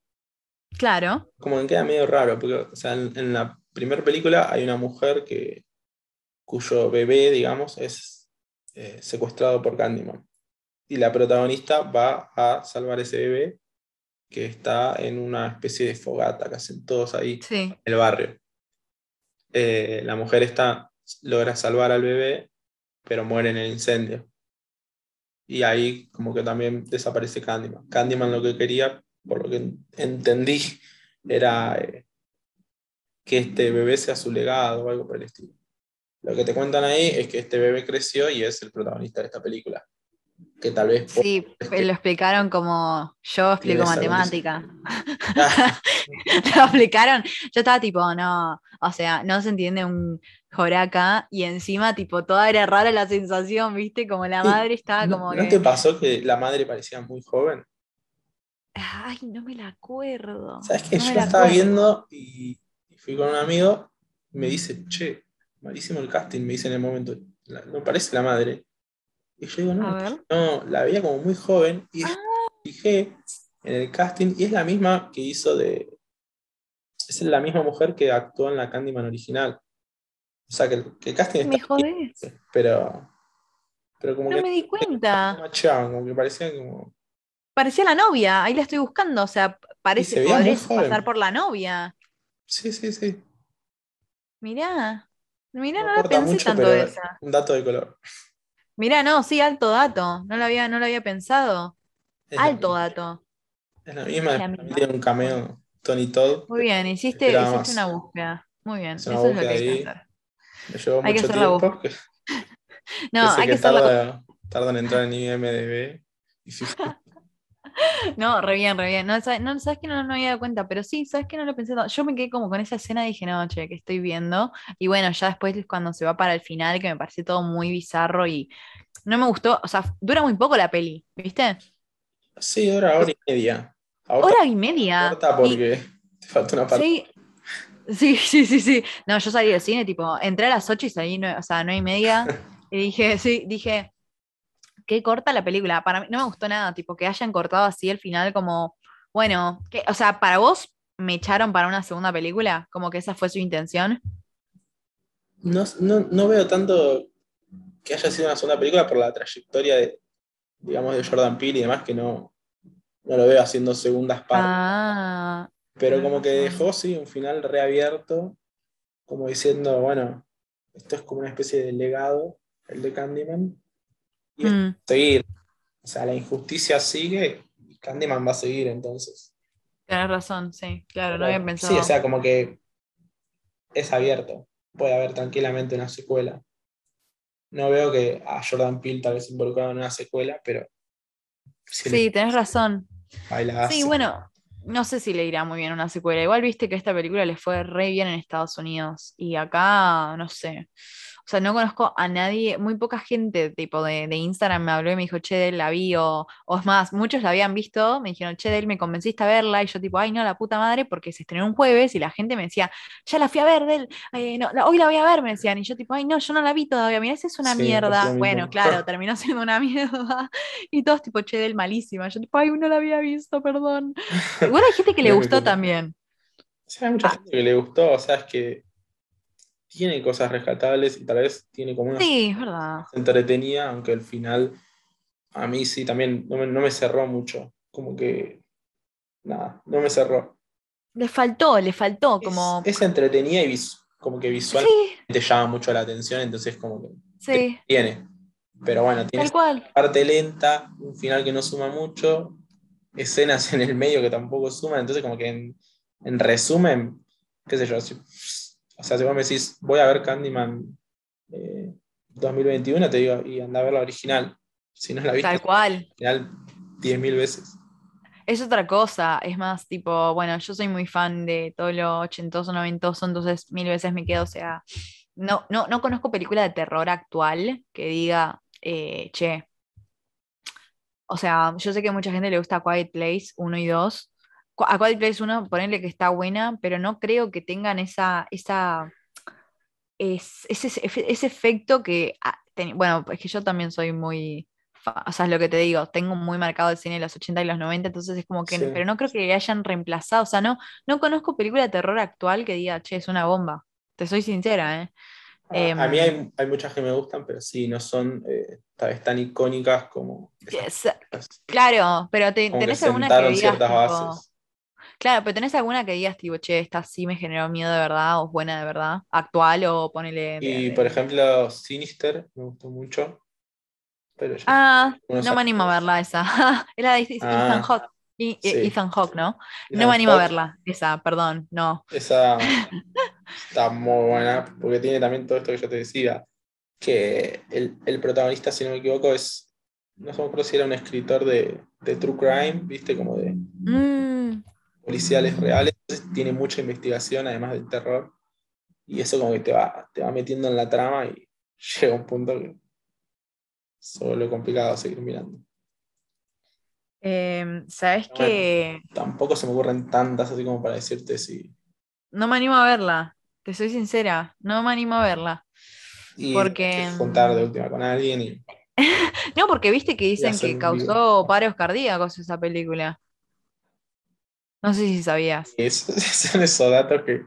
[0.78, 1.30] Claro.
[1.38, 4.76] como que queda medio raro, porque o sea, en, en la primera película hay una
[4.76, 5.64] mujer que,
[6.44, 8.30] cuyo bebé, digamos, es
[8.74, 10.26] eh, secuestrado por Candyman.
[10.88, 13.59] Y la protagonista va a salvar ese bebé
[14.30, 17.72] que está en una especie de fogata que hacen todos ahí Sí.
[17.72, 18.38] en el barrio.
[19.52, 20.90] Eh, la mujer está,
[21.22, 22.50] logra salvar al bebé,
[23.04, 24.28] pero muere en el incendio.
[25.46, 27.87] Y ahí como que también desaparece Candyman.
[27.88, 29.70] Candyman lo que quería, por lo que
[30.02, 30.61] entendí,
[31.26, 32.07] era eh,
[33.24, 35.52] que este bebé sea su legado o algo por el estilo.
[36.24, 39.26] Lo que te cuentan ahí es que este bebé creció y es el protagonista de
[39.26, 39.84] esta película.
[40.60, 41.12] Que tal vez...
[41.12, 44.64] Sí, que- lo explicaron como yo explico que matemática.
[45.37, 45.80] Ah,
[46.56, 47.22] lo explicaron.
[47.52, 50.18] Yo estaba tipo, no, o sea, no se entiende un
[50.50, 54.06] joraca y encima tipo toda era rara la sensación, ¿viste?
[54.08, 55.48] Como la madre estaba ¿no, como ¿no que...
[55.48, 57.62] te pasó que la madre parecía muy joven?
[58.74, 60.62] Ay, no me la acuerdo.
[60.62, 60.96] ¿Sabes qué?
[60.98, 61.64] no Yo la estaba acuerdo.
[61.64, 62.58] viendo y,
[62.88, 63.90] y fui con un amigo
[64.32, 65.23] me dice, che,
[65.64, 68.64] malísimo el casting, me dice en el momento, la- no parece la madre.
[69.38, 69.98] Y yo digo, no,
[70.31, 72.16] no, la veía como muy joven y Ah.
[72.62, 73.16] fijé
[73.64, 75.90] en el casting y es la misma que hizo de.
[77.09, 79.59] Es la misma mujer que actuó en la Candyman original.
[80.48, 82.14] O sea que el, que el casting Me bien,
[82.53, 83.11] pero.
[84.00, 85.37] Pero como No que me di cuenta.
[85.37, 86.94] como que parecían como.
[87.55, 90.81] Parecía la novia, ahí la estoy buscando, o sea, parece se joven.
[90.83, 91.96] pasar por la novia.
[92.46, 93.22] Sí, sí, sí.
[94.40, 95.09] Mirá,
[95.60, 97.18] mirá, No no la pensé mucho, tanto pero esa.
[97.20, 97.98] un dato de color.
[98.76, 100.24] Mirá, no, sí, alto dato.
[100.24, 101.76] No lo había, no lo había pensado.
[102.28, 103.24] Es la Alto dato.
[103.84, 104.76] Es la misma, Es la también misma.
[104.76, 106.48] tiene un cameo Tony Todd.
[106.48, 108.46] Muy bien, hiciste, una búsqueda.
[108.64, 110.02] Muy bien, Es eso es lo que hay que hacer.
[110.72, 111.80] Me llevó Hay que hacer la tiempo.
[111.80, 111.90] Que,
[113.12, 116.02] No, que hay que que hacer la tarda, tarda en entrar en IMDB.
[116.44, 116.52] Y
[118.16, 119.06] No, re bien, re bien.
[119.06, 121.37] No, sabes, no, sabes que no, no me había dado cuenta, pero sí, sabes que
[121.37, 121.74] no lo pensé.
[121.88, 124.52] Yo me quedé como con esa escena y dije, no, che, que estoy viendo.
[124.78, 127.42] Y bueno, ya después es cuando se va para el final, que me pareció todo
[127.42, 128.48] muy bizarro y
[129.04, 129.60] no me gustó.
[129.62, 131.58] O sea, dura muy poco la peli, ¿viste?
[132.38, 133.76] Sí, hora, hora y media.
[134.08, 135.16] Hora y media.
[135.20, 135.82] Y- porque
[136.20, 136.87] te falta una parte.
[136.87, 137.06] Sí,
[137.88, 138.84] sí, sí, sí, sí.
[139.06, 141.78] No, yo salí del cine, tipo, entré a las 8 y salí, o sea, nueve
[141.78, 142.26] y media.
[142.70, 143.92] Y dije, sí, dije,
[144.87, 145.83] qué corta la película.
[145.83, 148.77] Para mí no me gustó nada, tipo, que hayan cortado así el final, como,
[149.12, 153.14] bueno, que, o sea, para vos me echaron para una segunda película, como que esa
[153.14, 154.01] fue su intención.
[155.38, 157.09] No, no, no veo tanto
[157.83, 160.01] que haya sido una segunda película por la trayectoria de,
[160.59, 162.33] digamos, de Jordan Peele y demás, que no,
[163.05, 164.47] no lo veo haciendo segundas partes.
[164.49, 168.37] Ah, Pero como que dejó, sí, un final reabierto,
[169.05, 170.27] como diciendo, bueno,
[170.73, 173.62] esto es como una especie de legado, el de Candyman,
[174.37, 175.25] y mm, seguir.
[175.83, 179.35] O sea, la injusticia sigue y Candyman va a seguir entonces.
[179.87, 181.75] tenés razón, sí, claro, no había pensado.
[181.75, 182.59] Sí, o sea, como que
[183.75, 184.49] es abierto.
[184.73, 186.42] Puede haber tranquilamente una secuela.
[187.51, 190.66] No veo que a Jordan Peele tal vez involucrado en una secuela, pero
[191.64, 192.88] si sí, tenés razón.
[193.31, 193.87] ahí la Sí, hace.
[193.87, 194.31] bueno,
[194.64, 196.23] no sé si le irá muy bien una secuela.
[196.23, 200.29] Igual viste que esta película le fue re bien en Estados Unidos y acá, no
[200.29, 200.68] sé.
[201.26, 204.92] O sea, no conozco a nadie, muy poca gente tipo de, de Instagram me habló
[204.92, 208.00] y me dijo, che, Del, la vi, o, o es más, muchos la habían visto,
[208.00, 210.58] me dijeron, che, Del, me convenciste a verla, y yo tipo, ay, no, la puta
[210.58, 212.70] madre, porque se estrenó un jueves y la gente me decía,
[213.06, 215.30] ya la fui a ver, Del, eh, no, la- hoy la voy a ver, me
[215.30, 217.54] decían, y yo tipo, ay, no, yo no la vi todavía, mirá, esa es una
[217.54, 218.12] Sí, mierda.
[218.16, 220.30] Bueno, claro, terminó siendo una mierda.
[220.70, 222.08] Y todos tipo, che, Del, malísima.
[222.08, 223.94] Yo tipo, ay, no la había visto, perdón.
[224.40, 225.94] Igual hay gente que le gustó también.
[226.66, 227.10] Sea, hay mucha Ah.
[227.10, 228.63] gente que le gustó, o sea, es que
[229.76, 232.84] tiene cosas rescatables y tal vez tiene como una Sí, es verdad.
[232.92, 234.52] entretenida, aunque al final
[235.32, 237.52] a mí sí también no me, no me cerró mucho.
[237.72, 238.40] Como que,
[239.24, 240.37] nada, no me cerró.
[240.94, 242.62] Le faltó, le faltó, Es- como.
[242.64, 244.74] Es, entretenida y vis- como que visualmente
[245.08, 248.06] Sí, te llama mucho la atención, entonces como que sí, tiene.
[248.64, 249.28] Pero bueno, tiene
[249.74, 252.38] parte lenta, un final que no suma mucho,
[252.96, 255.56] escenas en el medio que tampoco suman, entonces como que en,
[256.04, 257.04] en resumen,
[257.48, 257.76] qué sé yo,
[258.85, 260.77] sea, si vos me decís, voy a ver Candyman
[261.33, 261.75] eh,
[262.09, 264.37] 2021, te digo, y anda a ver la original.
[264.73, 265.73] Si no la viste, Tal cual.
[265.73, 266.31] al final
[266.81, 267.57] 10.000 veces.
[268.27, 272.53] Es otra cosa, es más tipo, bueno, yo soy muy fan de todo lo ochentoso,
[272.53, 274.64] noventoso, entonces mil veces me quedo, o sea,
[275.14, 279.47] no, no, no conozco película de terror actual que diga, eh, che,
[281.07, 284.13] o sea, yo sé que a mucha gente le gusta Quiet Place 1 y 2.
[284.58, 288.90] A Quiet Place 1, ponerle que está buena, pero no creo que tengan esa, esa,
[289.98, 294.48] es- ese, efecto que, ah, ten- bueno, es que yo también soy muy,
[295.06, 297.42] o sea, es lo que te digo, tengo muy marcado el cine de los 80
[297.42, 298.66] y los 90, entonces es como que, Sí.
[298.72, 301.98] pero no creo que le hayan reemplazado, o sea, no, no conozco película de terror
[301.98, 303.64] actual que diga, che, es una bomba,
[303.96, 304.92] te soy sincera, ¿eh?
[305.48, 308.60] A- a mí Em, hay, hay muchas que me gustan, pero sí, no son eh,
[308.76, 311.28] tal vez tan icónicas como esas Yes, películas.
[311.46, 314.32] Claro, pero te- Como que tenés alguna que digas, ciertas bases.
[314.98, 318.20] Claro, pero tenés alguna que digas, tipo, che, esta sí me generó miedo de verdad,
[318.22, 322.68] o es buena de verdad, actual, o ponele Y de- por ejemplo, Sinister me gustó
[322.70, 323.20] mucho.
[324.16, 326.22] Pero ya Ah, no me animo a verla esa.
[326.76, 327.62] Es la de Ethan Ah,
[328.40, 328.72] sí.
[328.90, 329.38] Hawke, ¿no?
[329.72, 331.85] No me animo a verla, esa, perdón, no.
[331.90, 332.38] Esa
[333.37, 336.24] está muy buena, porque tiene también todo esto que yo te decía,
[336.80, 339.48] que el, el protagonista, si no me equivoco, es,
[339.96, 344.13] no sé si era un escritor de, de True Crime, viste, como de Mm,
[344.85, 348.12] policiales reales, entonces tiene mucha investigación, además del terror,
[348.87, 351.29] y eso como que te va, te va metiendo en la trama y
[351.81, 352.57] llega un punto que
[353.79, 355.38] se vuelve complicado seguir mirando.
[357.01, 358.81] em, ¿sabes qué?
[358.94, 361.55] Tampoco se me ocurren tantas así como para decirte si...
[362.11, 363.16] No me animo a verla.
[363.42, 365.47] te soy sincera, no me animo a verla.
[366.16, 368.44] Y Porque, que juntar de última con alguien y
[369.37, 373.01] No, porque viste que dicen que causó paros cardíacos esa película.
[374.64, 375.53] No sé si sabías.
[375.59, 377.22] y eso- son esos datos que.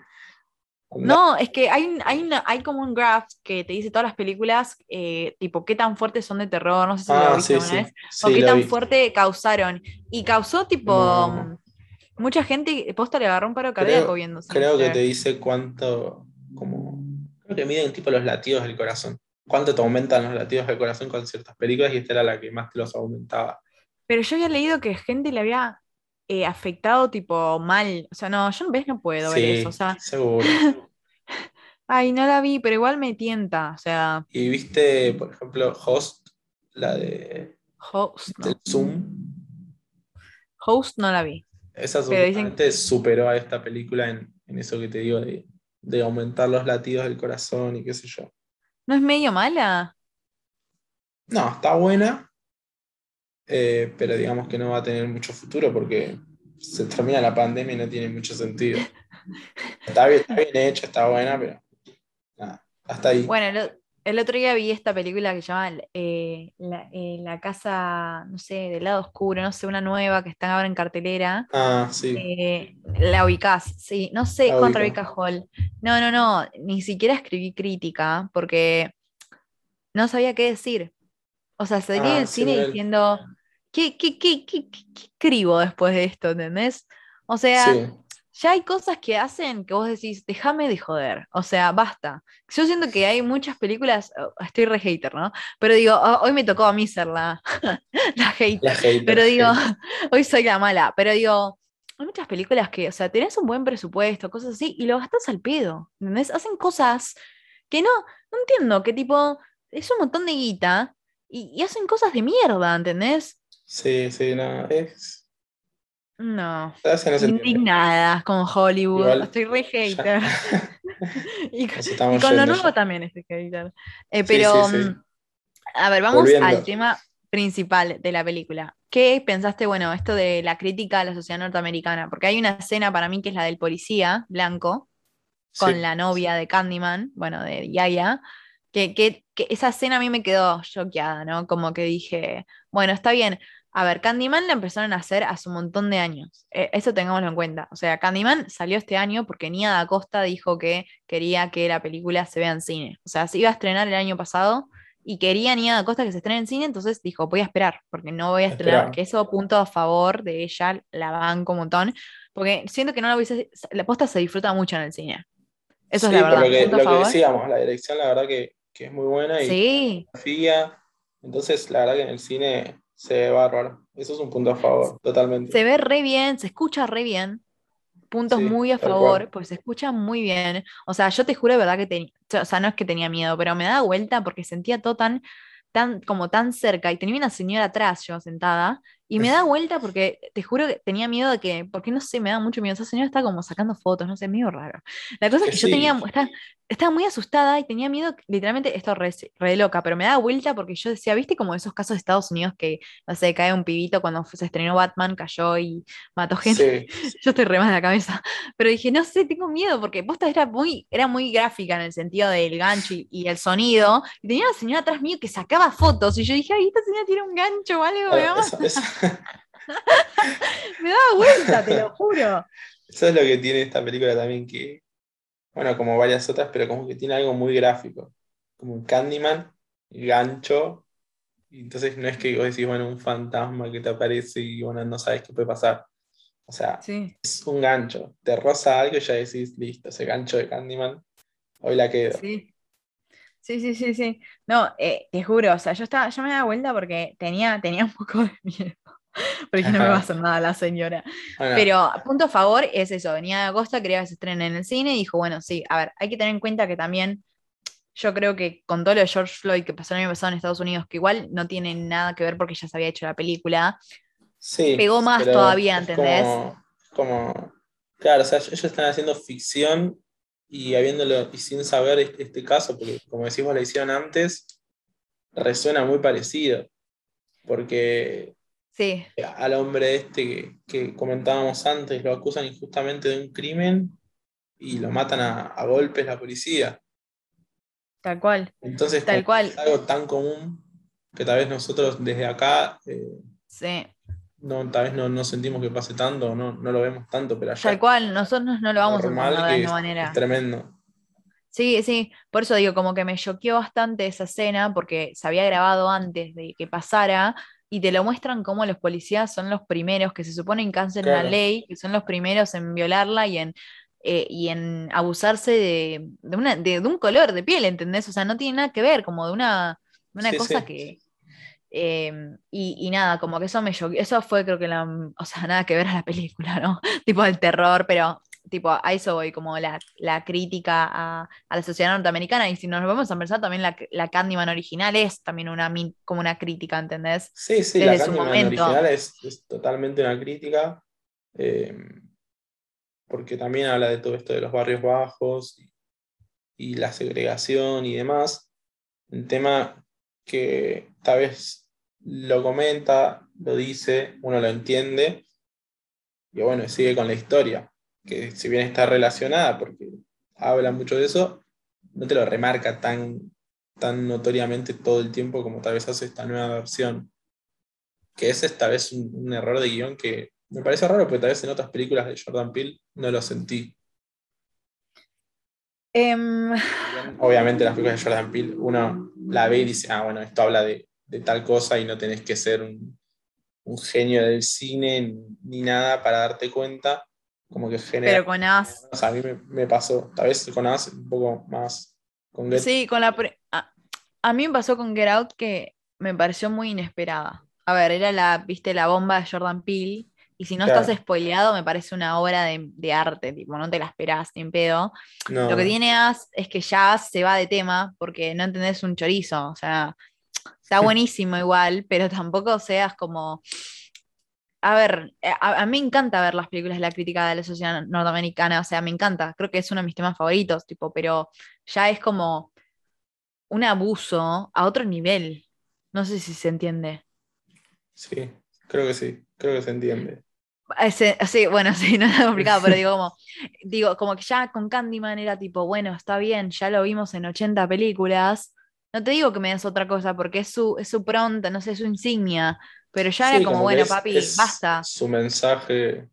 [0.95, 4.15] No, es que hay, hay, una- hay como un graph que te dice todas las
[4.15, 7.47] películas, eh, tipo, qué tan fuertes son de terror, no sé si lo Ah, viste
[7.47, 7.75] sí, alguna sí.
[7.75, 8.63] vez, Sí, o qué lo tan vi.
[8.63, 9.83] fuerte causaron.
[10.09, 11.59] Y causó, tipo, No.
[12.17, 14.39] mucha gente, posta le agarró un paro cardíaco viendo.
[14.47, 16.25] Creo que te dice cuánto.
[16.55, 16.97] Como,
[17.43, 19.19] creo que miden tipo los latidos del corazón.
[19.45, 22.49] Cuánto te aumentan los latidos del corazón con ciertas películas y esta era la que
[22.49, 23.59] más te los aumentaba.
[24.07, 25.79] Pero yo había leído que gente le había
[26.27, 28.07] eh, afectado, tipo, mal.
[28.11, 29.69] O sea, no, yo ves, no puedo ver eso.
[29.69, 30.45] O sea, seguro.
[31.87, 33.71] ay, no la vi, pero igual me tienta.
[33.75, 36.29] O sea, Y viste, por ejemplo, Host,
[36.73, 37.57] la de
[37.91, 38.59] Host, no.
[38.67, 39.03] Zoom.
[40.65, 41.45] Host no la vi.
[41.73, 45.45] Esa dicen- supuestamente superó a esta película en, en eso que te digo de,
[45.81, 48.31] de aumentar los latidos del corazón y qué sé yo.
[48.87, 49.95] ¿No es medio mala?
[51.27, 52.26] No, está buena,
[53.47, 56.17] eh, pero digamos que no va a tener mucho futuro porque
[56.59, 58.79] se termina la pandemia y no tiene mucho sentido.
[59.85, 61.61] Está bien, está bien hecha, está buena, pero
[62.37, 63.23] nada, hasta ahí.
[63.23, 63.71] Bueno, el,
[64.05, 68.37] el otro día vi esta película que se llama eh, la, eh, La Casa, no
[68.37, 71.47] sé, del lado oscuro, no sé, una nueva que está ahora en cartelera.
[71.51, 72.15] Ah, sí.
[72.17, 74.79] Eh, la ubicás, sí, no sé, La con ubico.
[74.79, 75.49] Rebecca Hall.
[75.81, 78.91] No, no, no, ni siquiera escribí crítica porque
[79.93, 80.93] no sabía qué decir.
[81.57, 83.36] O sea, salí Ah, del cine diciendo, ¿qué,
[83.97, 84.79] qué, qué, qué, qué-
[85.13, 86.29] escribo después de esto?
[86.31, 86.87] ¿Entendés?
[87.25, 87.91] O sea, Sí.
[88.33, 91.27] ya hay cosas que hacen que vos decís, déjame de joder.
[91.31, 92.23] O sea, basta.
[92.49, 95.31] Yo siento que hay muchas películas, oh, estoy re hater, ¿no?
[95.59, 97.41] Pero digo, oh, hoy me tocó a mí ser la,
[98.15, 98.59] la hater.
[98.61, 99.47] La hater, Pero digo,
[100.11, 100.93] hoy soy la mala.
[100.95, 101.59] Pero digo,
[101.97, 105.27] hay muchas películas que, o sea, tenés un buen presupuesto, cosas así, y lo gastás
[105.29, 105.91] al pedo.
[105.99, 106.31] ¿Entendés?
[106.31, 107.15] Hacen cosas
[107.69, 107.89] que no,
[108.31, 109.39] no entiendo, que tipo,
[109.71, 110.95] es un montón de guita
[111.29, 113.41] y, y hacen cosas de mierda, ¿entendés?
[113.69, 115.27] Sí, sí, no, es.
[116.17, 116.73] No.
[117.21, 119.01] Indignada con Hollywood.
[119.01, 120.21] Igual, estoy re hater.
[121.51, 122.73] y, con lo nuevo ya.
[122.73, 123.73] también estoy hater.
[124.09, 124.89] Eh, pero, sí, sí.
[124.89, 125.03] mm,
[125.75, 126.47] a ver, vamos Volviendo.
[126.47, 126.97] al tema
[127.29, 128.77] principal de la película.
[128.89, 132.09] ¿Qué pensaste, bueno, esto de la crítica a la sociedad norteamericana?
[132.09, 134.89] Porque hay una escena para mí que es la del policía blanco
[135.59, 138.21] con la novia de Candyman, bueno, de Yaya,
[138.71, 141.47] que, que, que esa escena a mí me quedó choqueada, ¿no?
[141.47, 143.39] Como que dije, bueno, está bien.
[143.79, 146.47] A ver, Candyman la empezaron a hacer hace un montón de años.
[146.49, 147.67] Eh, eso tengámoslo en cuenta.
[147.69, 151.79] O sea, Candyman salió este año porque Nia da Costa dijo que quería que la
[151.83, 152.97] película se vea en cine.
[153.05, 154.67] O sea, se iba a estrenar el año pasado
[155.03, 157.81] y quería Nia da Costa que se estrene en cine, entonces dijo, voy a esperar,
[157.91, 161.59] porque no voy a estrenar, que eso punto a favor de ella, la banco un
[161.59, 161.93] montón,
[162.33, 165.23] porque siento que no la hubiese, la posta se disfruta mucho en el cine.
[165.91, 166.43] Eso Sí, es la verdad.
[166.43, 169.47] Lo que, lo que decíamos, la dirección, la verdad que, que es muy buena y
[169.47, 170.79] Sí, fotografía.
[171.21, 173.85] Entonces, la verdad que en el cine se ve bárbaro.
[173.95, 175.51] Eso es un punto a favor, totalmente.
[175.51, 177.43] se ve re bien, se escucha re bien.
[178.09, 180.63] Puntos Sí, muy a favor, pues se escucha muy bien.
[180.85, 183.09] O sea, yo te juro de verdad que tenía, o sea, no es que tenía
[183.09, 185.21] miedo, pero me daba vuelta porque sentía todo tan,
[185.71, 189.79] tan, como tan cerca y tenía una señora atrás yo sentada y me da vuelta
[189.79, 192.73] porque te juro que tenía miedo de que, porque no sé, me da mucho miedo.
[192.73, 194.79] Esa señora está como sacando fotos, no sé, medio raro.
[195.19, 196.29] La cosa es Que que yo tenía, estaba,
[196.69, 200.53] estaba muy asustada y tenía miedo, literalmente, esto re, re loca, pero me da vuelta
[200.53, 203.63] porque yo decía, ¿viste como esos casos de Estados Unidos que, no sé, cae un
[203.63, 206.87] pibito cuando se estrenó Batman, cayó y mató gente?
[206.89, 208.21] Sí, Yo estoy re mal de la cabeza.
[208.57, 211.93] Pero dije, no sé, tengo miedo, porque posta era muy, era muy gráfica en el
[211.93, 214.03] sentido del gancho y, y el sonido.
[214.21, 216.17] Y tenía una señora atrás mío que sacaba fotos.
[216.17, 218.11] Y yo dije, ay, esta señora tiene un gancho o algo.
[220.81, 222.45] me, daba, vuelta, te lo juro.
[222.87, 224.81] eso es lo que tiene esta película también, que,
[225.53, 228.13] bueno, como varias otras, pero como que tiene algo muy gráfico.
[228.55, 229.51] Como un Candyman,
[229.89, 230.85] gancho.
[231.49, 234.83] Y entonces no es que vos decís, bueno, un fantasma que te aparece y bueno,
[234.85, 235.85] no sabes qué puede pasar.
[236.45, 238.15] O sea, Sí, es un gancho.
[238.23, 241.03] Te roza algo y ya decís, listo, ese gancho de Candyman,
[241.59, 242.17] hoy la quedo.
[242.19, 242.53] sí.
[243.39, 244.19] Sí, sí, sí, sí.
[244.45, 247.85] No, eh, te juro, o sea, yo estaba, yo me daba vuelta porque tenía, tenía
[247.85, 248.75] un poco de miedo.
[249.51, 251.03] Porque no me va a hacer nada la señora.
[251.37, 254.55] Bueno, Pero punto a favor es eso, venía de Acosta, quería que se estrene en
[254.55, 257.23] el cine y dijo, bueno, sí, a ver, hay que tener en cuenta que también
[257.95, 260.37] yo creo que con todo lo de George Floyd que pasó el año pasado en
[260.37, 263.15] Estados Unidos, que igual no tiene nada que ver porque ya se había hecho la
[263.15, 263.79] película,
[264.37, 266.21] sí, pegó más todavía, ¿entendés?
[266.23, 267.53] Como, como-
[267.97, 269.97] claro, o sea, ellos están haciendo ficción
[270.47, 274.61] y habiéndolo y sin saber este, este caso, porque como decimos la hicieron antes,
[275.33, 276.67] resuena muy parecido.
[277.45, 278.36] Porque
[278.77, 279.03] Sí,
[279.37, 283.97] al hombre este que, que comentábamos antes lo acusan injustamente de un crimen
[284.59, 286.79] y lo matan a, a golpes la policía.
[288.01, 288.53] Tal cual.
[288.61, 289.47] Entonces, Tal cual.
[289.47, 290.63] es algo tan común
[291.15, 293.01] que tal vez nosotros desde acá eh,
[293.47, 293.87] Sí.
[294.37, 297.53] no, tal vez no, no sentimos que pase tanto, no, no lo vemos tanto, pero
[297.53, 300.03] allá Tal cual, nosotros no lo vamos a entender de es- manera.
[300.05, 300.73] es tremendo.
[301.49, 305.43] Sí, sí, por eso digo, como que me choqueó bastante esa escena porque se había
[305.45, 307.35] grabado antes de que pasara
[307.69, 311.11] y te lo muestran como los policías son los primeros que se suponen que hacen
[311.11, 311.23] la Claro.
[311.23, 313.53] ley, que son los primeros en violarla y en,
[314.03, 318.07] eh, y en abusarse de, de, una, de, de un color de piel, ¿entendés?
[318.09, 319.79] O sea, no tiene nada que ver, como de una,
[320.13, 320.65] una Sí, cosa sí.
[320.65, 320.99] que...
[321.71, 322.11] eh,
[322.51, 324.83] y, y nada, como que eso me choqueó, eso fue creo que la,
[325.17, 326.79] o sea, nada que ver a la película, ¿no?
[327.05, 331.61] tipo el terror, pero tipo a eso voy, como la, la crítica a, a la
[331.61, 335.49] sociedad norteamericana, y si nos vamos a pensar también la, la Candyman original es también
[335.49, 335.73] una,
[336.05, 337.31] como una crítica, ¿entendés?
[337.33, 338.63] Sí, sí, la Desde Candyman momento.
[338.63, 340.83] original es, es totalmente una crítica,
[341.35, 341.77] eh,
[343.07, 345.69] porque también habla de todo esto de los barrios bajos y,
[346.57, 348.51] y la segregación y demás.
[349.09, 349.85] Un tema
[350.25, 351.69] que tal vez
[352.01, 355.25] lo comenta, lo dice, uno lo entiende,
[356.33, 357.71] y bueno, sigue con la historia,
[358.07, 359.89] que si bien está relacionada, porque
[360.35, 361.45] habla mucho de eso,
[361.93, 363.19] no te lo remarca tan,
[363.79, 367.11] tan notoriamente todo el tiempo como tal vez hace esta nueva versión
[368.17, 371.29] que es esta vez un, un error de guion que me parece raro, porque tal
[371.29, 373.73] vez en otras películas de Jordan Peele no lo sentí.
[375.93, 376.51] Em,
[377.19, 380.63] Obviamente las películas de Jordan Peele uno la ve y dice, ah, bueno, esto habla
[380.63, 382.97] de, de tal cosa y no tenés que ser un,
[383.65, 387.05] un genio del cine ni nada para darte cuenta,
[387.51, 388.13] como que genera...
[388.13, 391.07] pero con As, O sea, a mí me, me pasó, tal vez con As un
[391.09, 391.97] poco más
[392.31, 393.15] con Get sí, con la...
[393.15, 393.71] pre- a,
[394.21, 397.43] a mí me pasó con Get Out que me pareció muy inesperada.
[397.65, 400.05] A ver, era la, viste, la bomba de Jordan Peele,
[400.37, 400.81] y si no Claro.
[400.81, 404.43] estás spoileado, me parece una obra de, de arte, tipo, no te la esperás ni
[404.43, 404.93] en pedo.
[405.29, 408.43] no, Lo que tiene As es que ya As se va de tema porque no
[408.43, 409.49] entendés un chorizo.
[409.49, 409.95] O sea,
[410.61, 413.41] está buenísimo igual, pero tampoco seas como.
[414.61, 417.35] A ver, eh, a, a mí me encanta ver las películas de la crítica de
[417.35, 420.65] la sociedad norteamericana, o sea, me encanta, creo que es uno de mis temas favoritos,
[420.65, 421.29] tipo, pero
[421.65, 422.51] ya es como
[423.49, 425.45] un abuso a otro nivel.
[425.93, 427.03] No sé si se entiende.
[427.93, 428.31] Sí,
[428.67, 430.23] creo que sí, creo que se entiende.
[430.79, 433.17] Ese- sí, bueno, sí, no es complicado, pero digo como,
[433.63, 437.25] digo, como que ya con Candyman era tipo, bueno, está bien, ya lo vimos en
[437.25, 438.53] 80 películas.
[438.93, 441.61] No te digo que me des otra cosa, porque es su, es su pronta, no
[441.61, 442.57] sé, es su insignia.
[442.97, 444.73] Pero ya Sí, era como, bueno, es- papi, es basta.
[444.81, 446.09] Su mensaje,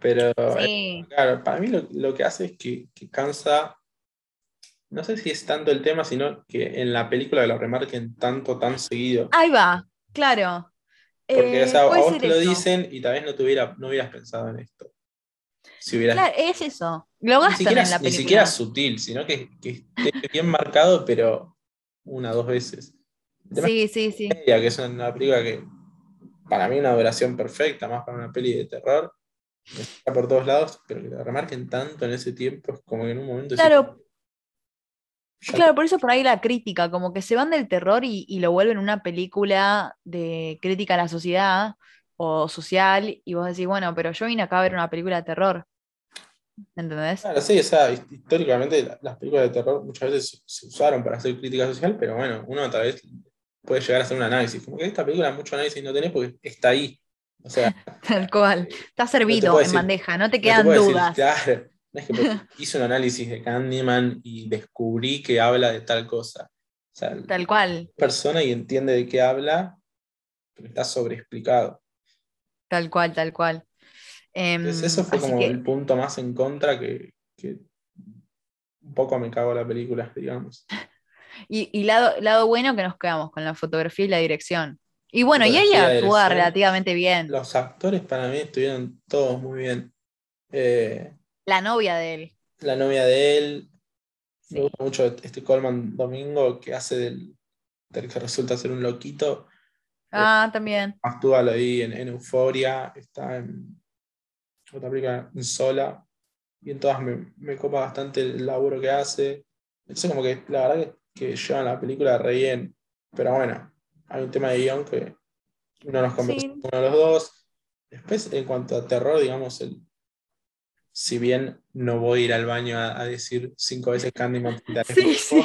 [0.00, 3.76] pero Sí, Claro, para mí lo, lo que hace es que, que cansa,
[4.90, 8.58] no sé si es tanto el tema, sino que en la película lo remarquen tanto,
[8.58, 9.28] tan seguido.
[9.30, 10.72] ahí va, claro.
[11.32, 12.38] Porque Eh, o sea, a vos te lo eso.
[12.38, 14.92] dicen y tal vez no, te hubiera, no hubieras pensado en esto.
[15.78, 17.08] Si hubieras, Claro, es eso.
[17.20, 18.20] Lo ni, gastan siquiera, en la ni película.
[18.20, 21.56] siquiera sutil, sino que, que esté bien marcado, pero
[22.04, 22.94] una o dos veces.
[23.52, 24.28] Sí, sí, sí.
[24.46, 25.64] que es una película que
[26.48, 29.12] para mí una duración perfecta, más para una peli de terror,
[29.64, 33.10] está por todos lados, pero que lo remarquen tanto en ese tiempo, es como que
[33.12, 33.54] en un momento...
[33.54, 33.98] Claro,
[35.40, 38.24] ya Claro, por eso por ahí la crítica, como que se van del terror y,
[38.28, 41.74] y lo vuelven una película de crítica a la sociedad
[42.16, 45.22] o social, y vos decís, bueno, pero yo vine acá a ver una película de
[45.24, 45.66] terror.
[46.76, 47.20] ¿Entendés?
[47.22, 50.66] Claro, sí, o sea, hist- históricamente la- las películas de terror muchas veces se- se
[50.68, 53.02] usaron para hacer crítica social, pero bueno, uno otra vez
[53.64, 54.62] puede llegar a hacer un análisis.
[54.64, 57.00] Como que esta película mucho análisis no tenés porque está ahí.
[57.42, 57.74] O sea,
[58.08, 58.68] Tal cual.
[58.70, 61.14] Está servido en decir- bandeja, no te no te quedan decir, dudas.
[61.14, 65.80] claro, no es que porque hice un análisis de Candyman y descubrí que habla de
[65.82, 66.44] tal cosa.
[66.50, 69.76] O sea, Tal cual, persona y entiende de qué habla,
[70.54, 71.82] pero está sobreexplicado.
[72.68, 73.64] tal cual, tal cual.
[74.32, 77.58] Em, Entonces eso fue así como que- el punto más en contra que, que
[78.82, 80.66] un poco me cago la película, digamos.
[81.48, 84.78] y, y lado, lado bueno que nos quedamos con la fotografía y la dirección.
[85.10, 87.30] Y bueno, y ella actúa relativamente bien.
[87.30, 89.92] Los actores para mí estuvieron todos muy bien.
[90.50, 91.12] Eh,
[91.46, 92.32] La novia de él.
[92.60, 93.70] la novia de él,
[94.40, 94.56] Sí.
[94.56, 97.34] me gusta mucho este Coleman Domingo que hace del,
[97.88, 99.46] del que resulta ser un loquito.
[100.12, 100.98] Ah, también.
[101.02, 103.80] Actúa lo ahí en, en Euforia, está en
[104.72, 106.04] otra película en Sola,
[106.60, 109.46] y en todas me, me copa bastante el laburo que hace.
[109.86, 112.76] Entonces como que la verdad que, que llevan la película re bien,
[113.16, 113.72] pero bueno,
[114.08, 115.14] hay un tema de guion que
[115.84, 116.52] no nos convence Sí.
[116.62, 117.46] uno de los dos.
[117.90, 119.80] Después, en cuanto a terror, digamos, el,
[120.92, 124.80] si bien no voy a ir al baño a, a decir cinco veces Candyman, frente
[124.80, 125.44] al Sí, sí.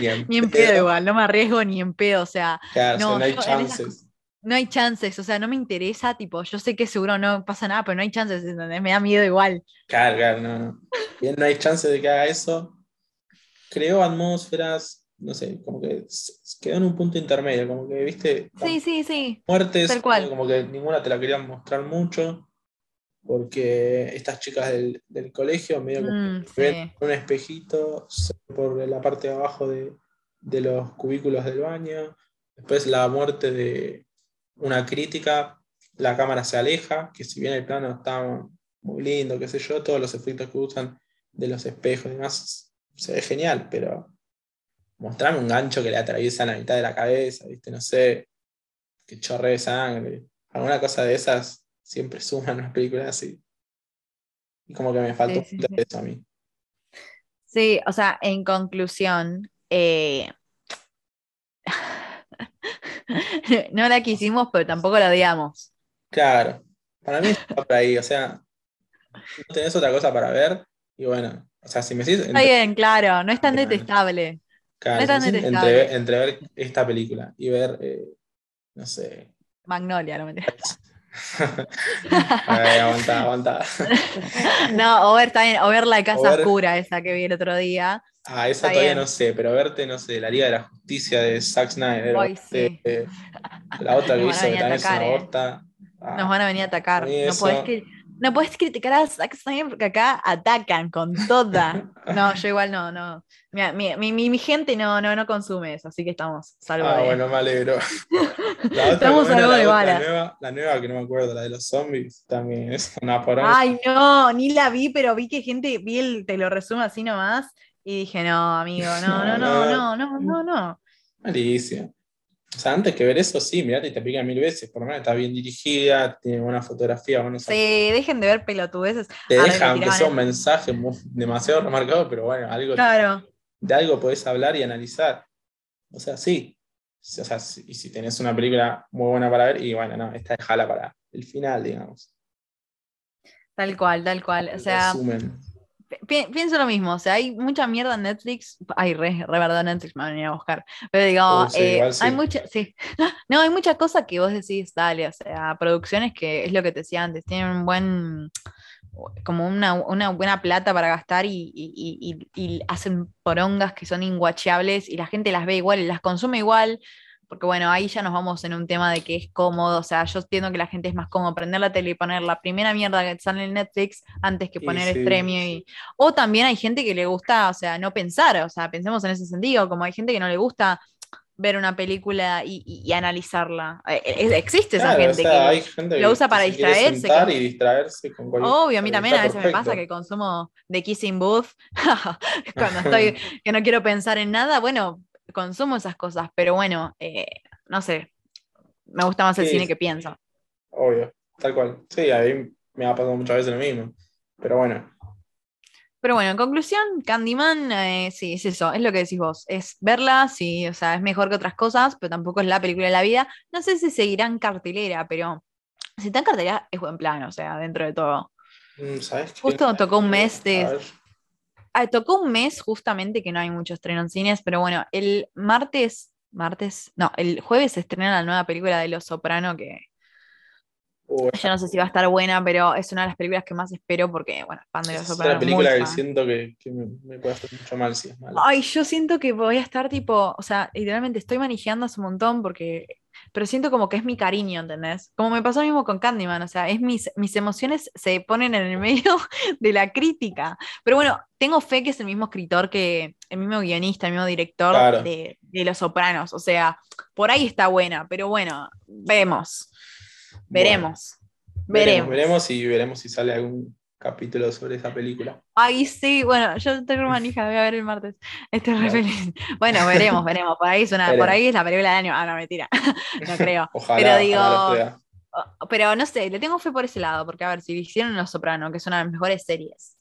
[0.00, 2.96] ni en Ni en pedo igual, no me arriesgo ni en pedo, o sea, Claro,
[2.96, 4.06] o sea, No, no hay yo en esas chances.
[4.42, 7.68] no hay chances, o sea, no me interesa, tipo, yo sé que seguro no pasa
[7.68, 8.82] nada, pero no hay chances, ¿entendés?
[8.82, 9.64] Me da miedo igual.
[9.86, 10.80] Claro, claro, no, no.
[11.20, 12.77] bien no hay chance de que haga eso,
[13.70, 16.06] creó atmósferas, no sé, como que
[16.60, 19.42] quedó en un punto intermedio, como que, viste, Sí, sí, sí.
[19.46, 20.28] muertes, Tal cual.
[20.28, 22.48] como que ninguna te la querían mostrar mucho,
[23.24, 28.06] porque estas chicas del, del colegio medio como Mm, que ven un espejito
[28.54, 29.92] por la parte de abajo de,
[30.40, 32.16] de los cubículos del baño,
[32.56, 34.06] después la muerte de
[34.56, 35.60] una crítica,
[35.96, 38.46] la cámara se aleja, que si bien el plano está
[38.82, 40.98] muy lindo, qué sé yo, todos los efectos que usan
[41.32, 42.67] de los espejos y demás,
[42.98, 44.12] se ve genial, pero
[44.98, 47.70] mostrame un gancho que le atraviesa la mitad de la cabeza, ¿viste?
[47.70, 48.28] No sé,
[49.06, 50.26] que chorre de sangre.
[50.50, 53.42] Alguna cosa de esas siempre suman las películas así.
[54.66, 55.74] Y como que me faltó Sí, un sí, sí.
[55.76, 56.24] de eso a mí.
[57.46, 60.28] Sí, o sea, en conclusión, eh,
[63.72, 65.72] no la quisimos, pero tampoco la odiamos.
[66.10, 66.62] Claro,
[67.04, 68.42] para mí está por ahí, o sea,
[69.48, 70.64] no tenés otra cosa para ver,
[70.96, 74.40] y bueno, o sea, si me decís, Está bien, claro, no es tan detestable.
[74.78, 75.80] claro, no es me tan detestable.
[75.80, 78.04] entre, entre ver esta película y ver, eh,
[78.76, 79.34] no sé,
[79.66, 80.52] Magnolia, no mentira.
[82.46, 83.64] Ay, aguanta, aguanta.
[84.72, 87.56] No, o ver también, o ver la casa ver- oscura, esa que vi el otro
[87.56, 88.02] día.
[88.24, 88.98] Ah, esa Está todavía bien.
[89.02, 92.36] no sé, pero verte, no sé, la Liga de la Justicia de Zack Snyder, verte,
[92.36, 92.80] sí.
[92.84, 93.06] eh,
[93.80, 95.30] la otra que a hizo que a también es una atacar, eh.
[96.00, 97.02] Ah, Nos van a venir a atacar.
[97.04, 97.84] a mí No podés, cri-
[98.20, 101.84] no podés criticar a Zack Snyder porque acá atacan con toda.
[102.08, 103.22] No, yo igual no, no.
[103.52, 106.96] Mi, mi, mi- mi gente no, no, no consume eso, así que estamos salvo Ah,
[106.96, 107.76] de- bueno, me alegro.
[108.70, 110.00] La Estamos ¿cómo era salvo la, de balas.
[110.00, 113.22] La nueva, la nueva que no me acuerdo, la de los zombies, también es una
[113.22, 113.58] poronga.
[113.58, 117.02] Ay, no, ni la vi, pero vi que gente, vi el, te lo resumo así
[117.02, 117.46] nomás,
[117.84, 119.66] y dije, no, amigo, no, no, no,
[119.96, 120.80] no, no, no, no.
[121.20, 121.92] Malísimo.
[122.56, 124.70] O sea, antes que ver eso, sí, mirate y te pica mil veces.
[124.70, 129.06] Por lo menos está bien dirigida, tiene buena fotografía, buenos Sí, dejen de ver pelotudeces.
[129.28, 132.50] Te Ah, deja, me aunque tiraban sea un el- mensaje muy- demasiado remarcado, pero bueno,
[132.50, 133.22] algo, Claro.
[133.60, 135.24] de algo podés hablar y analizar.
[135.92, 136.56] O sea, sí.
[137.00, 140.12] O sea, si- y si tenés una película muy buena para ver, y bueno, no,
[140.14, 142.14] esta dejala para el final, digamos.
[143.54, 144.50] Tal cual, tal cual.
[144.54, 145.38] O sea, resumen.
[146.06, 146.92] Pi- pienso lo mismo.
[146.94, 148.58] O sea, hay mucha mierda en Netflix.
[148.76, 150.64] Ay, re, re verdad, Netflix me van a venir a buscar.
[150.90, 152.04] Pero digo, Uh, sí, eh, igual sí.
[152.04, 152.74] hay mucha, sí.
[153.28, 156.72] No, hay mucha cosa que vos decís, dale, o sea, producciones que es lo que
[156.72, 158.30] te decía antes, tienen un buen,
[159.24, 163.86] como una, una buena plata para gastar y, y- y- y- y hacen porongas que
[163.86, 166.80] son inguacheables y la gente las ve igual y las consume igual.
[167.28, 170.04] Porque bueno, ahí ya nos vamos en un tema de que es cómodo, o sea,
[170.04, 172.72] yo entiendo que la gente es más cómodo prender la tele y poner la primera
[172.72, 175.02] mierda que sale en Netflix antes que poner sí.
[175.02, 175.64] Stremio y,
[175.96, 179.10] o también hay gente que le gusta, o sea, no pensar, o sea, pensemos en
[179.10, 180.80] ese sentido, como hay gente que no le gusta
[181.40, 183.80] ver una película y, y- y analizarla.
[183.86, 187.32] Eh, eh, existe esa gente o sea, que hay gente lo usa para distraerse, que-
[187.34, 190.82] y distraerse con cualquier Obvio, a mí también a veces me pasa que consumo de
[190.82, 191.46] Kissing Booth
[192.54, 195.00] cuando estoy que no quiero pensar en nada, bueno,
[195.32, 197.26] consumo esas cosas, pero bueno, eh,
[197.66, 198.12] no sé,
[198.86, 199.52] me gusta más el Sí.
[199.52, 200.16] cine que pienso.
[200.70, 201.78] Obvio, tal cual.
[201.90, 203.92] Sí, a mí me ha pasado muchas veces lo mismo.
[204.40, 204.90] Pero bueno,
[206.00, 209.76] Pero bueno, en conclusión, Candyman, eh, sí, es eso, es lo que decís vos, es
[209.80, 212.92] verla, sí, o sea, es mejor que otras cosas, pero tampoco es la película de
[212.92, 213.26] la vida.
[213.50, 215.42] No sé si seguirá en cartelera, pero
[215.96, 218.30] si está en cartelera es buen plan, o sea, dentro de todo.
[218.76, 219.34] mm, ¿sabes?
[219.40, 220.78] Justo tocó un mes de-
[221.86, 226.12] tocó un mes justamente que no hay mucho estreno en cines, pero bueno, el martes,
[226.32, 229.78] martes, no, el jueves se estrena la nueva película de Los Soprano, que
[231.06, 233.44] uh, yo no sé si va a estar buena, pero es una de las películas
[233.44, 235.36] que más espero porque, bueno, fan de Los es Soprano.
[235.36, 235.86] otra película muy que fan.
[235.86, 238.44] siento que, que me, me puede hacer mucho mal si es mala.
[238.44, 242.06] Ay, yo siento que voy a estar tipo, o sea, literalmente estoy manejando hace un
[242.06, 242.86] montón porque,
[243.32, 245.12] pero siento como que es mi cariño, ¿entendés?
[245.16, 248.62] Como me pasó mismo con Candyman, o sea, es mis, mis emociones se ponen en
[248.66, 249.16] el medio
[249.60, 250.58] de la crítica.
[250.84, 254.26] Pero bueno, tengo fe que es el mismo escritor que, el mismo guionista, el mismo
[254.26, 255.02] director Claro.
[255.02, 256.78] de, de Los Sopranos, o sea,
[257.14, 259.70] por ahí está buena, pero bueno, vemos,
[260.48, 261.16] veremos,
[261.66, 262.10] Veremos, veremos.
[262.10, 265.42] veremos y veremos si sale algún capítulo sobre esa película.
[265.54, 268.14] Ay, sí, bueno, yo estoy re manija, voy a ver el martes.
[268.50, 269.32] Estoy re feliz.
[269.58, 270.56] Bueno, veremos, veremos.
[270.56, 272.12] Por ahí es una, por ahí es la película del año.
[272.14, 272.68] Ah, no, mentira.
[273.28, 273.68] No creo.
[273.72, 274.98] Ojalá, Pero digo- ojalá
[275.68, 278.30] Pero no sé, le tengo fe por ese lado, porque a ver, si hicieron Los
[278.30, 279.96] Soprano, que es una de las mejores series,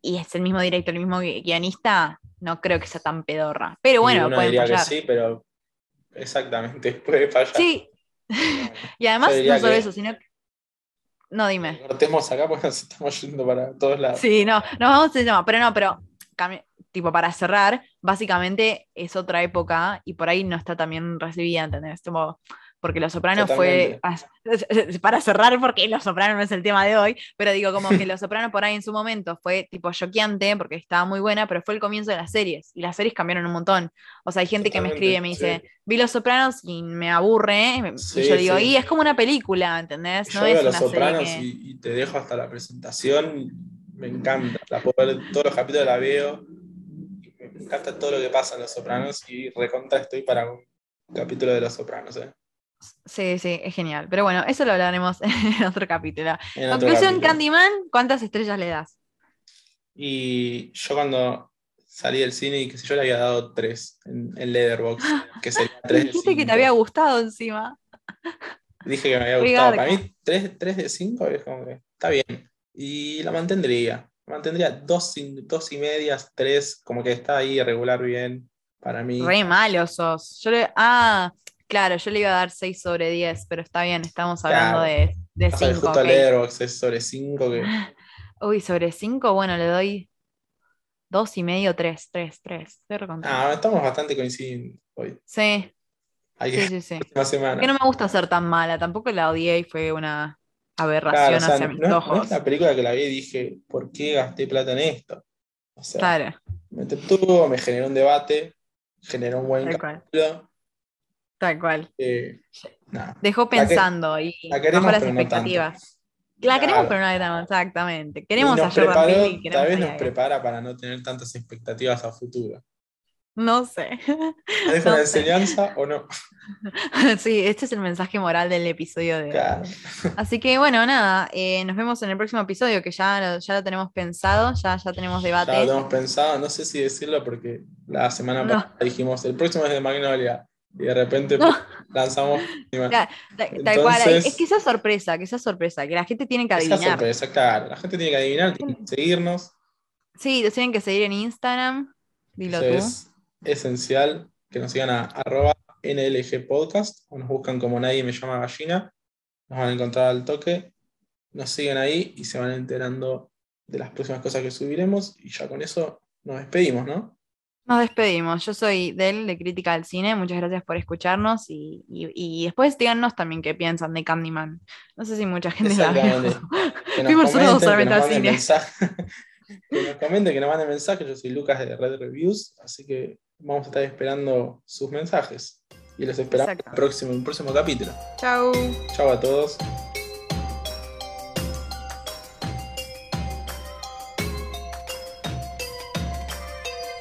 [0.00, 3.78] y es el mismo director, el mismo gui- guionista, no creo que sea tan pedorra.
[3.82, 4.78] Pero bueno, uno pueden diría fallar.
[4.80, 5.44] que sí, pero
[6.14, 7.54] exactamente, puede fallar.
[7.54, 7.88] Sí,
[8.98, 10.31] y además no solo que- eso, sino que...
[11.32, 11.80] No, dime.
[11.88, 14.20] Cortemos acá porque nos estamos yendo para todos lados.
[14.20, 16.00] Sí, no, nos vamos de tema, pero no, pero
[16.92, 21.64] tipo para cerrar, básicamente es otra época y por ahí no está tan bien recibida,
[21.64, 22.02] ¿entendés?
[22.02, 22.38] Como,
[22.82, 24.00] porque Los Sopranos fue,
[25.00, 28.04] para cerrar, porque Los Sopranos no es el tema de hoy, pero digo, como que
[28.06, 31.62] Los Sopranos por ahí en su momento fue tipo choqueante, porque estaba muy buena, pero
[31.62, 33.92] fue el comienzo de las series, y las series cambiaron un montón.
[34.24, 37.08] O sea, hay gente que me escribe y me dice, vi Los Sopranos y me
[37.08, 40.34] aburre, y yo digo, y es como una película, ¿entendés?
[40.34, 43.52] No yo veo Los Sopranos y, te dejo hasta la presentación,
[43.94, 46.44] me encanta, la puedo ver, todos los capítulos la veo,
[47.38, 50.64] me encanta todo lo que pasa en Los Sopranos y recontra estoy para un
[51.14, 52.16] capítulo de Los Sopranos.
[52.16, 52.32] ¿eh?
[53.04, 54.06] Sí, sí, es genial.
[54.08, 55.18] Pero bueno, eso lo hablaremos
[55.60, 56.36] en otro capítulo.
[56.54, 58.98] Conclusión, Candyman, ¿cuántas estrellas le das?
[59.94, 61.50] Y yo cuando
[61.86, 65.04] salí del cine y que sé yo le había dado tres en, el Leatherbox,
[65.42, 67.78] que sería tres Dijiste que te había gustado encima.
[68.84, 69.76] Dije que me había gustado.
[69.76, 72.50] Para mí, tres, de cinco es como que está bien.
[72.74, 74.08] Y la mantendría.
[74.26, 78.48] Mantendría dos, dos y medias, tres, como que está ahí regular bien
[78.80, 79.20] para mí.
[79.20, 80.40] Re malo sos.
[80.42, 81.32] Yo le, ah,
[81.72, 85.16] claro, yo le iba a dar 6 sobre 10, pero está bien, estamos hablando de,
[85.34, 85.72] de 5.
[85.72, 86.66] Justo okay.
[86.66, 87.50] es sobre 5.
[87.50, 87.64] Que...
[88.42, 90.10] Uy, sobre 5, bueno, le doy
[91.08, 92.82] 2 y medio, 3, 3, 3.
[93.22, 95.18] Ah, estamos bastante coincidiendo hoy.
[95.24, 95.72] Sí.
[96.42, 96.98] sí, sí, sí.
[97.60, 100.38] Que no me gusta ser tan mala, tampoco la odié y fue una
[100.76, 102.18] aberración hacia mis ojos.
[102.18, 105.24] No es la película que la vi y dije, ¿por qué gasté plata en esto?
[105.72, 106.36] O sea, claro.
[106.68, 108.56] me entretuvo, me generó un debate,
[109.00, 110.51] generó un buen capítulo.
[111.42, 111.90] Tal cual.
[111.98, 112.40] Eh,
[113.20, 115.98] Dejó pensando y bajó las expectativas.
[116.38, 118.24] la queremos, pero no la exactamente.
[118.26, 122.62] Queremos a Jordan Tal vez nos prepara para no tener tantas expectativas a futuro.
[123.34, 123.98] No sé.
[124.72, 126.06] ¿Es una enseñanza o no?
[127.18, 129.72] Sí, este es el mensaje moral del episodio de hoy.
[130.16, 133.54] Así que bueno, nada, eh, nos vemos en el próximo episodio que ya lo, ya
[133.54, 135.50] lo tenemos pensado, ya, ya tenemos debate.
[135.50, 139.64] Ya lo tenemos pensado, no sé si decirlo porque la semana pasada dijimos, el próximo
[139.64, 140.46] es de Magnolia,
[140.78, 141.38] y de repente
[141.92, 142.40] lanzamos.
[142.70, 146.80] tal, cual, es que esa sorpresa, que esa sorpresa, que la gente tiene que adivinar.
[146.80, 149.52] Esa sorpresa, claro, la gente tiene que adivinar, tiene que seguirnos.
[150.18, 151.92] Sí, tienen que seguir en Instagram,
[152.34, 152.78] dilo tú
[153.44, 158.38] esencial que nos sigan a arroba NLG Podcast o nos buscan como Nadie Me Llama
[158.38, 158.92] Gallina.
[159.48, 160.72] Nos van a encontrar al toque.
[161.32, 163.30] Nos siguen ahí y se van enterando
[163.66, 165.16] de las próximas cosas que subiremos.
[165.18, 167.16] Y ya con eso nos despedimos, ¿no?
[167.64, 168.44] Nos despedimos.
[168.44, 170.16] Yo soy Del de Crítica del Cine.
[170.16, 174.60] Muchas gracias por escucharnos y, y, después díganos también qué piensan de Candyman.
[174.96, 175.82] No sé si mucha gente vio.
[177.04, 178.38] Fuimos nosotros solamente al cine.
[179.70, 181.06] que nos comenten, que nos manden mensajes.
[181.06, 185.62] Yo soy Lucas de Red Reviews, así que vamos a estar esperando sus mensajes.
[185.98, 187.92] Y los esperamos en el próximo, próximo capítulo.
[188.18, 188.52] Chao.
[188.96, 189.56] Chao a todos.